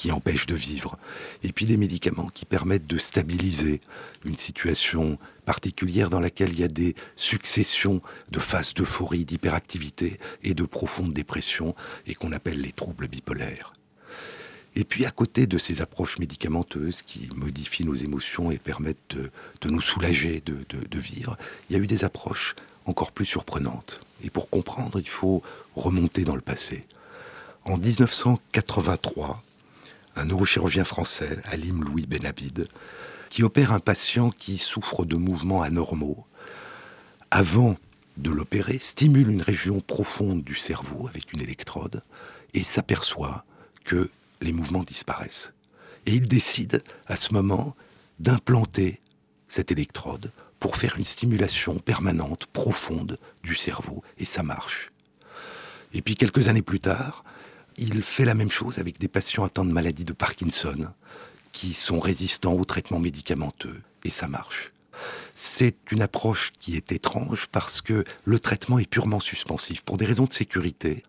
[0.00, 0.98] qui empêche de vivre.
[1.42, 3.82] Et puis des médicaments qui permettent de stabiliser
[4.24, 10.54] une situation particulière dans laquelle il y a des successions de phases d'euphorie, d'hyperactivité et
[10.54, 11.74] de profonde dépression
[12.06, 13.74] et qu'on appelle les troubles bipolaires.
[14.74, 19.68] Et puis à côté de ces approches médicamenteuses qui modifient nos émotions et permettent de,
[19.68, 21.36] nous soulager, de vivre,
[21.68, 22.54] il y a eu des approches
[22.86, 24.00] encore plus surprenantes.
[24.24, 25.42] Et pour comprendre, il faut
[25.76, 26.86] remonter dans le passé.
[27.66, 29.42] En 1983,
[30.16, 32.68] un neurochirurgien français, Alim Louis Benabid,
[33.28, 36.26] qui opère un patient qui souffre de mouvements anormaux,
[37.30, 37.76] avant
[38.16, 42.02] de l'opérer, stimule une région profonde du cerveau avec une électrode
[42.54, 43.44] et s'aperçoit
[43.84, 45.52] que les mouvements disparaissent.
[46.06, 47.76] Et il décide à ce moment
[48.18, 49.00] d'implanter
[49.48, 54.90] cette électrode pour faire une stimulation permanente, profonde du cerveau, et ça marche.
[55.92, 57.24] Et puis quelques années plus tard,
[57.80, 60.88] il fait la même chose avec des patients atteints de maladie de Parkinson,
[61.52, 64.70] qui sont résistants aux traitements médicamenteux, et ça marche.
[65.34, 69.82] C'est une approche qui est étrange parce que le traitement est purement suspensif.
[69.82, 71.02] Pour des raisons de sécurité,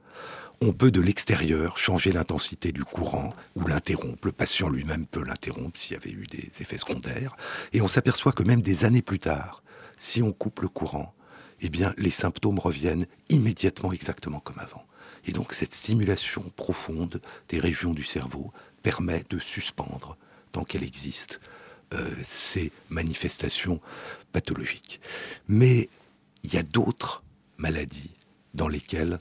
[0.61, 4.27] on peut de l'extérieur changer l'intensité du courant ou l'interrompre.
[4.27, 7.35] Le patient lui-même peut l'interrompre s'il y avait eu des effets secondaires.
[7.73, 9.61] Et on s'aperçoit que même des années plus tard,
[9.97, 11.13] si on coupe le courant,
[11.59, 14.85] eh bien, les symptômes reviennent immédiatement exactement comme avant.
[15.25, 18.51] Et donc, cette stimulation profonde des régions du cerveau
[18.83, 20.17] permet de suspendre,
[20.51, 21.39] tant qu'elle existe,
[21.93, 23.79] euh, ces manifestations
[24.31, 25.01] pathologiques.
[25.47, 25.89] Mais
[26.43, 27.23] il y a d'autres
[27.57, 28.11] maladies
[28.53, 29.19] dans lesquelles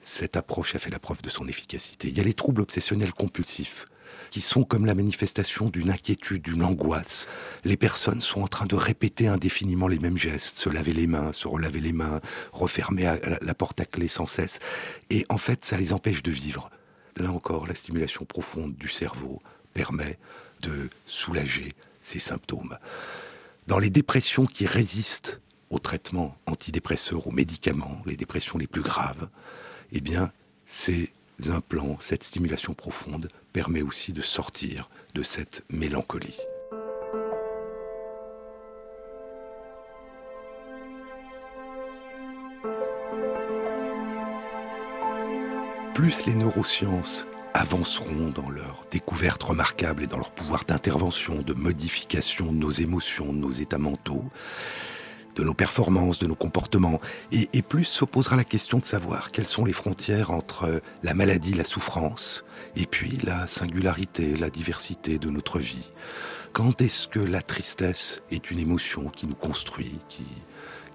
[0.00, 2.08] cette approche a fait la preuve de son efficacité.
[2.08, 3.86] Il y a les troubles obsessionnels compulsifs,
[4.30, 7.28] qui sont comme la manifestation d'une inquiétude, d'une angoisse.
[7.64, 11.32] Les personnes sont en train de répéter indéfiniment les mêmes gestes, se laver les mains,
[11.32, 12.20] se relaver les mains,
[12.52, 14.60] refermer la porte à clé sans cesse.
[15.10, 16.70] Et en fait, ça les empêche de vivre.
[17.16, 19.42] Là encore, la stimulation profonde du cerveau
[19.74, 20.18] permet
[20.62, 22.78] de soulager ces symptômes.
[23.66, 25.40] Dans les dépressions qui résistent
[25.70, 29.28] aux traitements antidépresseurs, aux médicaments, les dépressions les plus graves,
[29.92, 30.32] eh bien,
[30.64, 31.12] ces
[31.48, 36.36] implants, cette stimulation profonde permet aussi de sortir de cette mélancolie.
[45.94, 52.52] Plus les neurosciences avanceront dans leurs découvertes remarquables et dans leur pouvoir d'intervention, de modification
[52.52, 54.24] de nos émotions, de nos états mentaux,
[55.36, 57.00] de nos performances, de nos comportements.
[57.32, 61.14] Et, et plus se posera la question de savoir quelles sont les frontières entre la
[61.14, 62.42] maladie, la souffrance,
[62.76, 65.92] et puis la singularité, la diversité de notre vie.
[66.52, 70.24] Quand est-ce que la tristesse est une émotion qui nous construit, qui,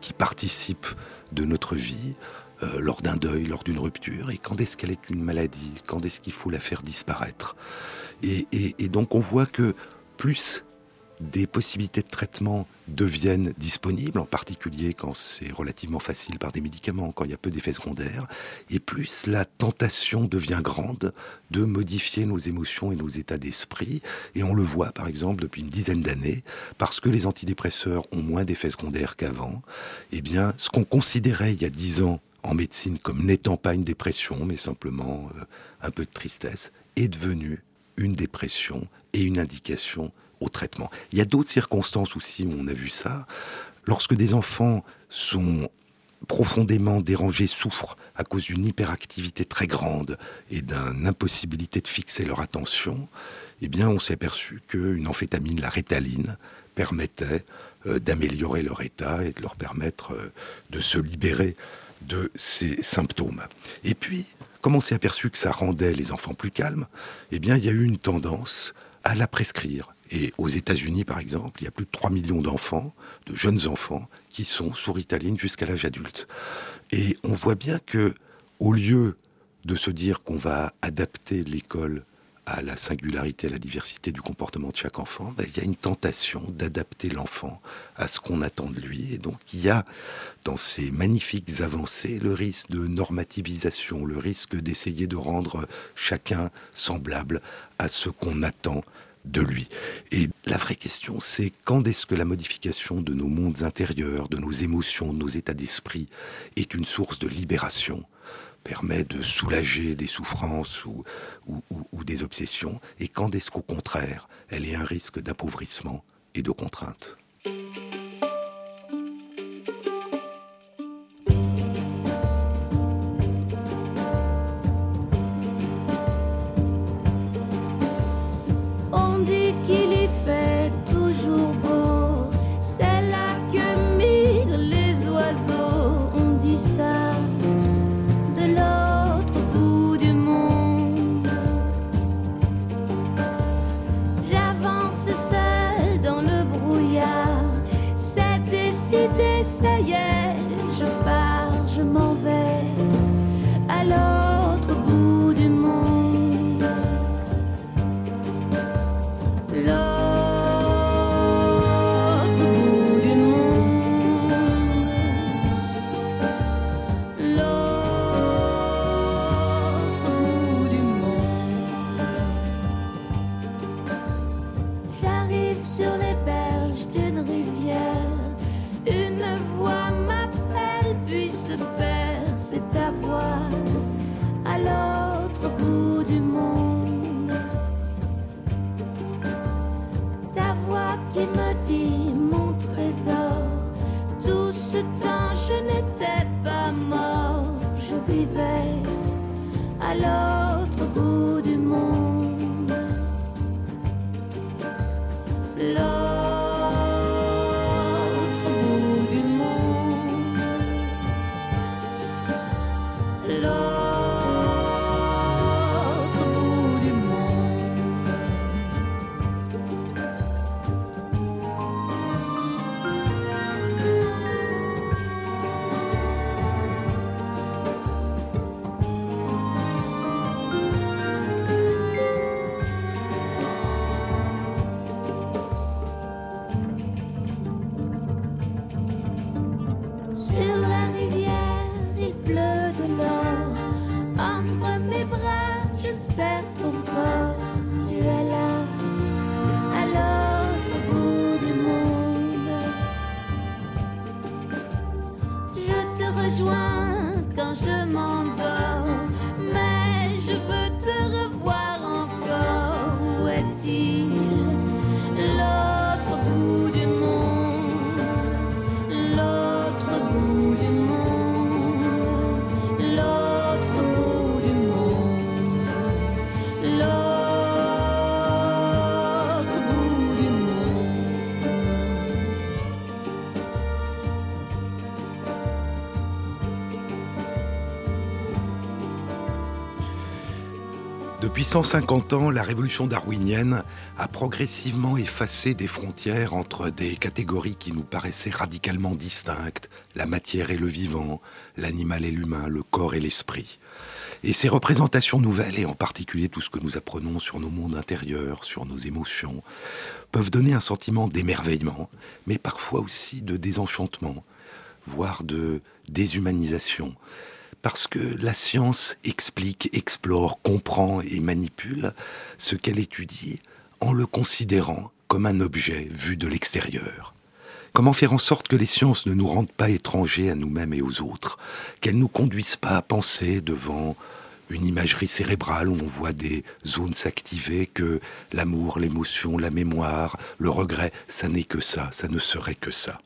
[0.02, 0.86] qui participe
[1.32, 2.16] de notre vie
[2.62, 6.04] euh, lors d'un deuil, lors d'une rupture, et quand est-ce qu'elle est une maladie, quand
[6.04, 7.56] est-ce qu'il faut la faire disparaître?
[8.22, 9.76] Et, et- et donc on voit que
[10.18, 10.65] plus
[11.20, 17.12] des possibilités de traitement deviennent disponibles, en particulier quand c'est relativement facile par des médicaments,
[17.12, 18.28] quand il y a peu d'effets secondaires,
[18.70, 21.14] et plus la tentation devient grande
[21.52, 24.02] de modifier nos émotions et nos états d'esprit.
[24.36, 26.44] Et on le voit, par exemple, depuis une dizaine d'années,
[26.78, 29.62] parce que les antidépresseurs ont moins d'effets secondaires qu'avant,
[30.12, 33.74] eh bien, ce qu'on considérait il y a dix ans en médecine comme n'étant pas
[33.74, 35.44] une dépression, mais simplement euh,
[35.82, 37.64] un peu de tristesse, est devenu
[37.98, 40.12] une dépression et une indication
[41.12, 43.26] Il y a d'autres circonstances aussi où on a vu ça.
[43.86, 45.70] Lorsque des enfants sont
[46.28, 50.18] profondément dérangés, souffrent à cause d'une hyperactivité très grande
[50.50, 53.08] et d'une impossibilité de fixer leur attention,
[53.62, 56.38] eh bien, on s'est aperçu qu'une amphétamine, la rétaline,
[56.74, 57.44] permettait
[57.88, 60.32] euh, d'améliorer leur état et de leur permettre euh,
[60.72, 61.56] de se libérer
[62.02, 63.42] de ces symptômes.
[63.84, 64.26] Et puis,
[64.62, 66.88] comme on s'est aperçu que ça rendait les enfants plus calmes,
[67.32, 68.74] eh bien, il y a eu une tendance
[69.04, 69.95] à la prescrire.
[70.12, 72.94] Et aux États-Unis, par exemple, il y a plus de 3 millions d'enfants,
[73.26, 76.28] de jeunes enfants, qui sont sous Ritaline jusqu'à l'âge adulte.
[76.92, 78.14] Et on voit bien que,
[78.60, 79.18] au lieu
[79.66, 82.06] de se dire qu'on va adapter l'école
[82.46, 85.64] à la singularité, à la diversité du comportement de chaque enfant, ben, il y a
[85.64, 87.60] une tentation d'adapter l'enfant
[87.96, 89.14] à ce qu'on attend de lui.
[89.14, 89.84] Et donc il y a
[90.44, 97.42] dans ces magnifiques avancées le risque de normativisation, le risque d'essayer de rendre chacun semblable
[97.80, 98.84] à ce qu'on attend
[99.26, 99.68] de lui.
[100.12, 104.38] Et la vraie question, c'est quand est-ce que la modification de nos mondes intérieurs, de
[104.38, 106.08] nos émotions, de nos états d'esprit
[106.56, 108.04] est une source de libération
[108.64, 111.04] permet de soulager des souffrances ou,
[112.04, 116.04] des obsessions, et quand est-ce qu'au contraire, elle est un risque d'appauvrissement
[116.34, 117.18] et de contrainte?
[291.46, 293.64] 150 ans, la révolution darwinienne
[294.00, 300.50] a progressivement effacé des frontières entre des catégories qui nous paraissaient radicalement distinctes, la matière
[300.50, 301.22] et le vivant,
[301.56, 303.60] l'animal et l'humain, le corps et l'esprit.
[304.24, 307.76] Et ces représentations nouvelles, et en particulier tout ce que nous apprenons sur nos mondes
[307.76, 309.44] intérieurs, sur nos émotions,
[310.12, 311.92] peuvent donner un sentiment d'émerveillement,
[312.26, 314.24] mais parfois aussi de désenchantement,
[314.88, 316.96] voire de déshumanisation.
[317.66, 321.94] Parce que la science explique, explore, comprend et manipule
[322.38, 323.42] ce qu'elle étudie
[323.80, 327.16] en le considérant comme un objet vu de l'extérieur.
[327.74, 330.84] Comment faire en sorte que les sciences ne nous rendent pas étrangers à nous-mêmes et
[330.84, 331.40] aux autres,
[331.82, 333.96] qu'elles ne nous conduisent pas à penser devant
[334.52, 338.00] une imagerie cérébrale où on voit des zones s'activer, que
[338.32, 343.00] l'amour, l'émotion, la mémoire, le regret, ça n'est que ça, ça ne serait que ça.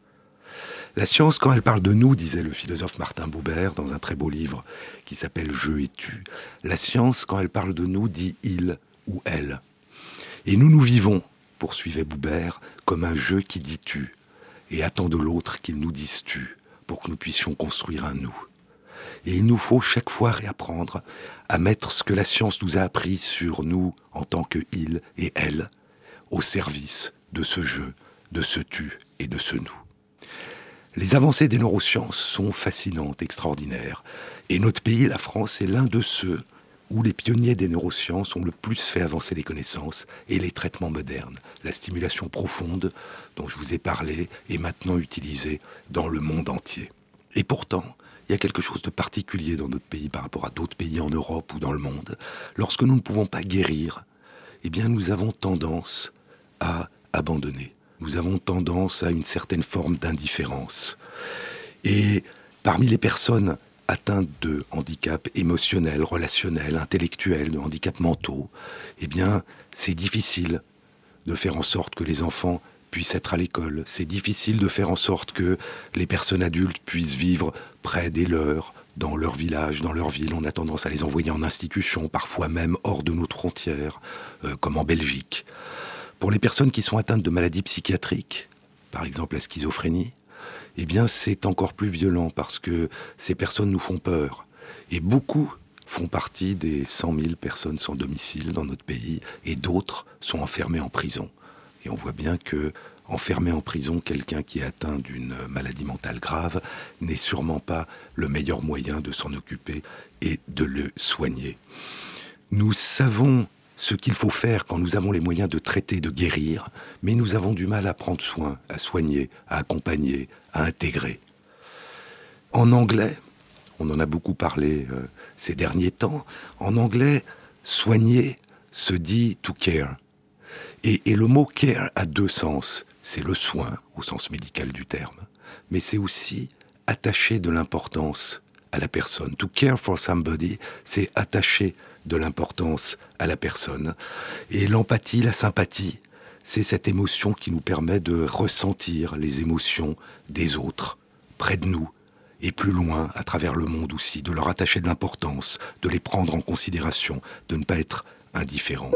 [1.00, 4.16] La science, quand elle parle de nous, disait le philosophe Martin Buber dans un très
[4.16, 4.66] beau livre
[5.06, 6.26] qui s'appelle Je et tu,
[6.66, 8.78] la science, quand elle parle de nous, dit il
[9.08, 9.62] ou elle.
[10.45, 11.24] Et nous, nous vivons,
[11.58, 12.50] poursuivait Buber,
[12.84, 14.14] comme un jeu qui dit tu,
[14.72, 18.36] et attend de l'autre qu'il nous dise tu, pour que nous puissions construire un nous.
[19.26, 21.02] Et il nous faut chaque fois réapprendre
[21.47, 25.00] à mettre ce que la science nous a appris sur nous en tant que il
[25.18, 25.70] et elle
[26.30, 27.93] au service de ce jeu,
[28.34, 29.89] de ce tu et de ce nous.
[30.96, 34.04] Les avancées des neurosciences sont fascinantes, extraordinaires.
[34.50, 36.42] Et notre pays, la France, est l'un de ceux
[36.90, 40.90] où les pionniers des neurosciences ont le plus fait avancer les connaissances et les traitements
[40.90, 41.38] modernes.
[41.64, 42.92] La stimulation profonde
[43.36, 45.60] dont je vous ai parlé est maintenant utilisée
[45.92, 46.90] dans le monde entier.
[47.36, 47.86] Et pourtant,
[48.28, 51.00] il y a quelque chose de particulier dans notre pays par rapport à d'autres pays
[51.00, 52.18] en Europe ou dans le monde.
[52.56, 54.06] Lorsque nous ne pouvons pas guérir,
[54.64, 56.12] eh bien nous avons tendance
[56.60, 57.76] à abandonner.
[58.02, 60.97] Nous avons tendance à une certaine forme d'indifférence.
[61.84, 62.24] Et
[62.64, 68.50] parmi les personnes atteintes de handicap émotionnel, relationnel, intellectuel, de handicap mentaux,
[69.02, 70.62] eh bien, c'est difficile
[71.26, 73.84] de faire en sorte que les enfants puissent être à l'école.
[73.86, 75.58] C'est difficile de faire en sorte que
[75.95, 80.34] les personnes adultes puissent vivre près des leurs, dans leur village, dans leur ville.
[80.34, 84.02] On a tendance à les envoyer en institution, parfois même hors de notre frontières,
[84.43, 85.45] euh, comme en Belgique.
[86.20, 88.49] Pour les personnes qui sont atteintes de maladies psychiatriques,
[88.91, 90.11] par exemple la schizophrénie,
[90.78, 94.45] eh bien c'est encore plus violent parce que ces personnes nous font peur.
[94.91, 95.53] Et beaucoup
[95.86, 100.82] font partie des 100 000 personnes sans domicile dans notre pays et d'autres sont enfermées
[100.82, 101.30] en prison.
[101.86, 102.74] Et on voit bien que
[103.07, 106.61] enfermer en prison quelqu'un qui est atteint d'une maladie mentale grave
[106.99, 109.84] n'est sûrement pas le meilleur moyen de s'en occuper
[110.22, 111.57] et de le soigner.
[112.51, 113.47] Nous savons
[113.80, 116.68] ce qu'il faut faire quand nous avons les moyens de traiter, de guérir,
[117.02, 121.22] mais nous avons du mal à prendre soin, à soigner, à accompagner, à intégrer.
[122.52, 123.18] En anglais,
[123.80, 125.08] on en a beaucoup parlé euh,
[125.38, 126.26] ces derniers temps,
[126.60, 127.24] en anglais,
[127.64, 128.36] soigner
[128.70, 129.96] se dit to care.
[130.84, 132.86] Et, et le mot care a deux sens.
[133.02, 135.26] C'est le soin, au sens médical du terme,
[135.72, 136.50] mais c'est aussi
[136.86, 138.42] attacher de l'importance
[138.74, 139.38] à la personne.
[139.38, 141.76] To care for somebody, c'est attacher
[142.06, 143.93] de l'importance à la personne.
[144.49, 145.99] Et l'empathie, la sympathie,
[146.43, 149.95] c'est cette émotion qui nous permet de ressentir les émotions
[150.30, 150.97] des autres,
[151.38, 151.89] près de nous,
[152.41, 155.99] et plus loin, à travers le monde aussi, de leur attacher de l'importance, de les
[155.99, 158.91] prendre en considération, de ne pas être indifférent.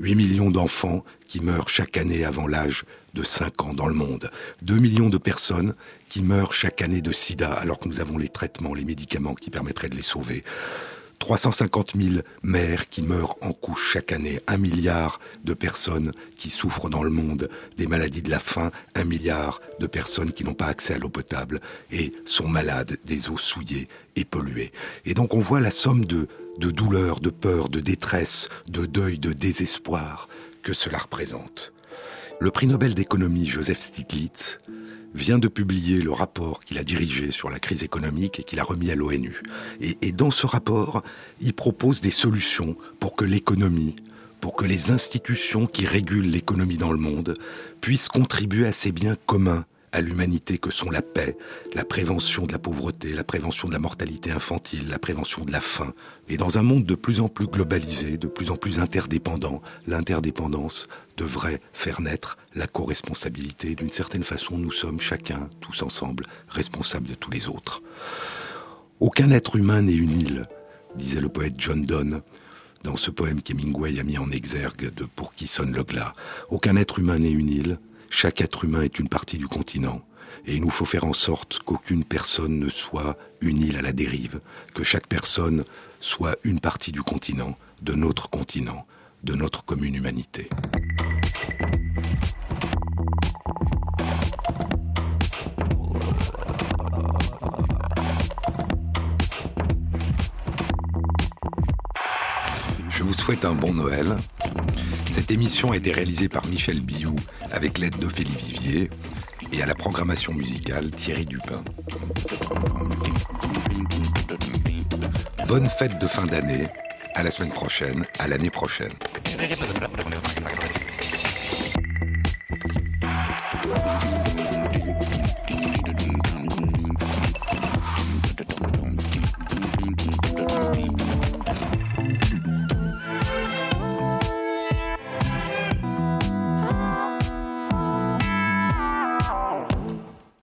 [0.00, 2.84] 8 millions d'enfants qui meurent chaque année avant l'âge
[3.14, 4.30] de 5 ans dans le monde.
[4.62, 5.74] 2 millions de personnes
[6.08, 9.50] qui meurent chaque année de sida alors que nous avons les traitements, les médicaments qui
[9.50, 10.44] permettraient de les sauver.
[11.18, 16.90] 350 000 mères qui meurent en couche chaque année, un milliard de personnes qui souffrent
[16.90, 20.66] dans le monde des maladies de la faim, un milliard de personnes qui n'ont pas
[20.66, 24.72] accès à l'eau potable et sont malades des eaux souillées et polluées.
[25.06, 26.28] Et donc on voit la somme de,
[26.58, 30.28] de douleur, de peur, de détresse, de deuil, de désespoir
[30.62, 31.72] que cela représente.
[32.40, 34.58] Le prix Nobel d'économie Joseph Stiglitz
[35.14, 38.64] vient de publier le rapport qu'il a dirigé sur la crise économique et qu'il a
[38.64, 39.40] remis à l'ONU.
[39.80, 41.02] Et, et, dans ce rapport,
[41.40, 43.96] il propose des solutions pour que l'économie,
[44.40, 47.34] pour que les institutions qui régulent l'économie dans le monde
[47.80, 49.64] puissent contribuer à ces biens communs
[49.96, 51.38] à l'humanité que sont la paix,
[51.74, 55.62] la prévention de la pauvreté, la prévention de la mortalité infantile, la prévention de la
[55.62, 55.94] faim.
[56.28, 60.86] Et dans un monde de plus en plus globalisé, de plus en plus interdépendant, l'interdépendance
[61.16, 63.74] devrait faire naître la co-responsabilité.
[63.74, 67.82] D'une certaine façon, nous sommes chacun, tous ensemble, responsables de tous les autres.
[69.00, 70.46] Aucun être humain n'est une île,
[70.96, 72.20] disait le poète John Donne
[72.84, 76.12] dans ce poème qu'Hemingway a mis en exergue de Pour qui sonne le glas.
[76.50, 77.78] Aucun être humain n'est une île,
[78.10, 80.02] chaque être humain est une partie du continent.
[80.46, 83.92] Et il nous faut faire en sorte qu'aucune personne ne soit une île à la
[83.92, 84.40] dérive,
[84.74, 85.64] que chaque personne
[86.00, 88.86] soit une partie du continent, de notre continent,
[89.24, 90.48] de notre commune humanité.
[102.90, 104.16] Je vous souhaite un bon Noël.
[105.04, 107.16] Cette émission a été réalisée par Michel Biou
[107.56, 108.90] avec l'aide d'Ophélie Vivier
[109.50, 111.64] et à la programmation musicale Thierry Dupin.
[115.48, 116.68] Bonne fête de fin d'année,
[117.14, 118.92] à la semaine prochaine, à l'année prochaine.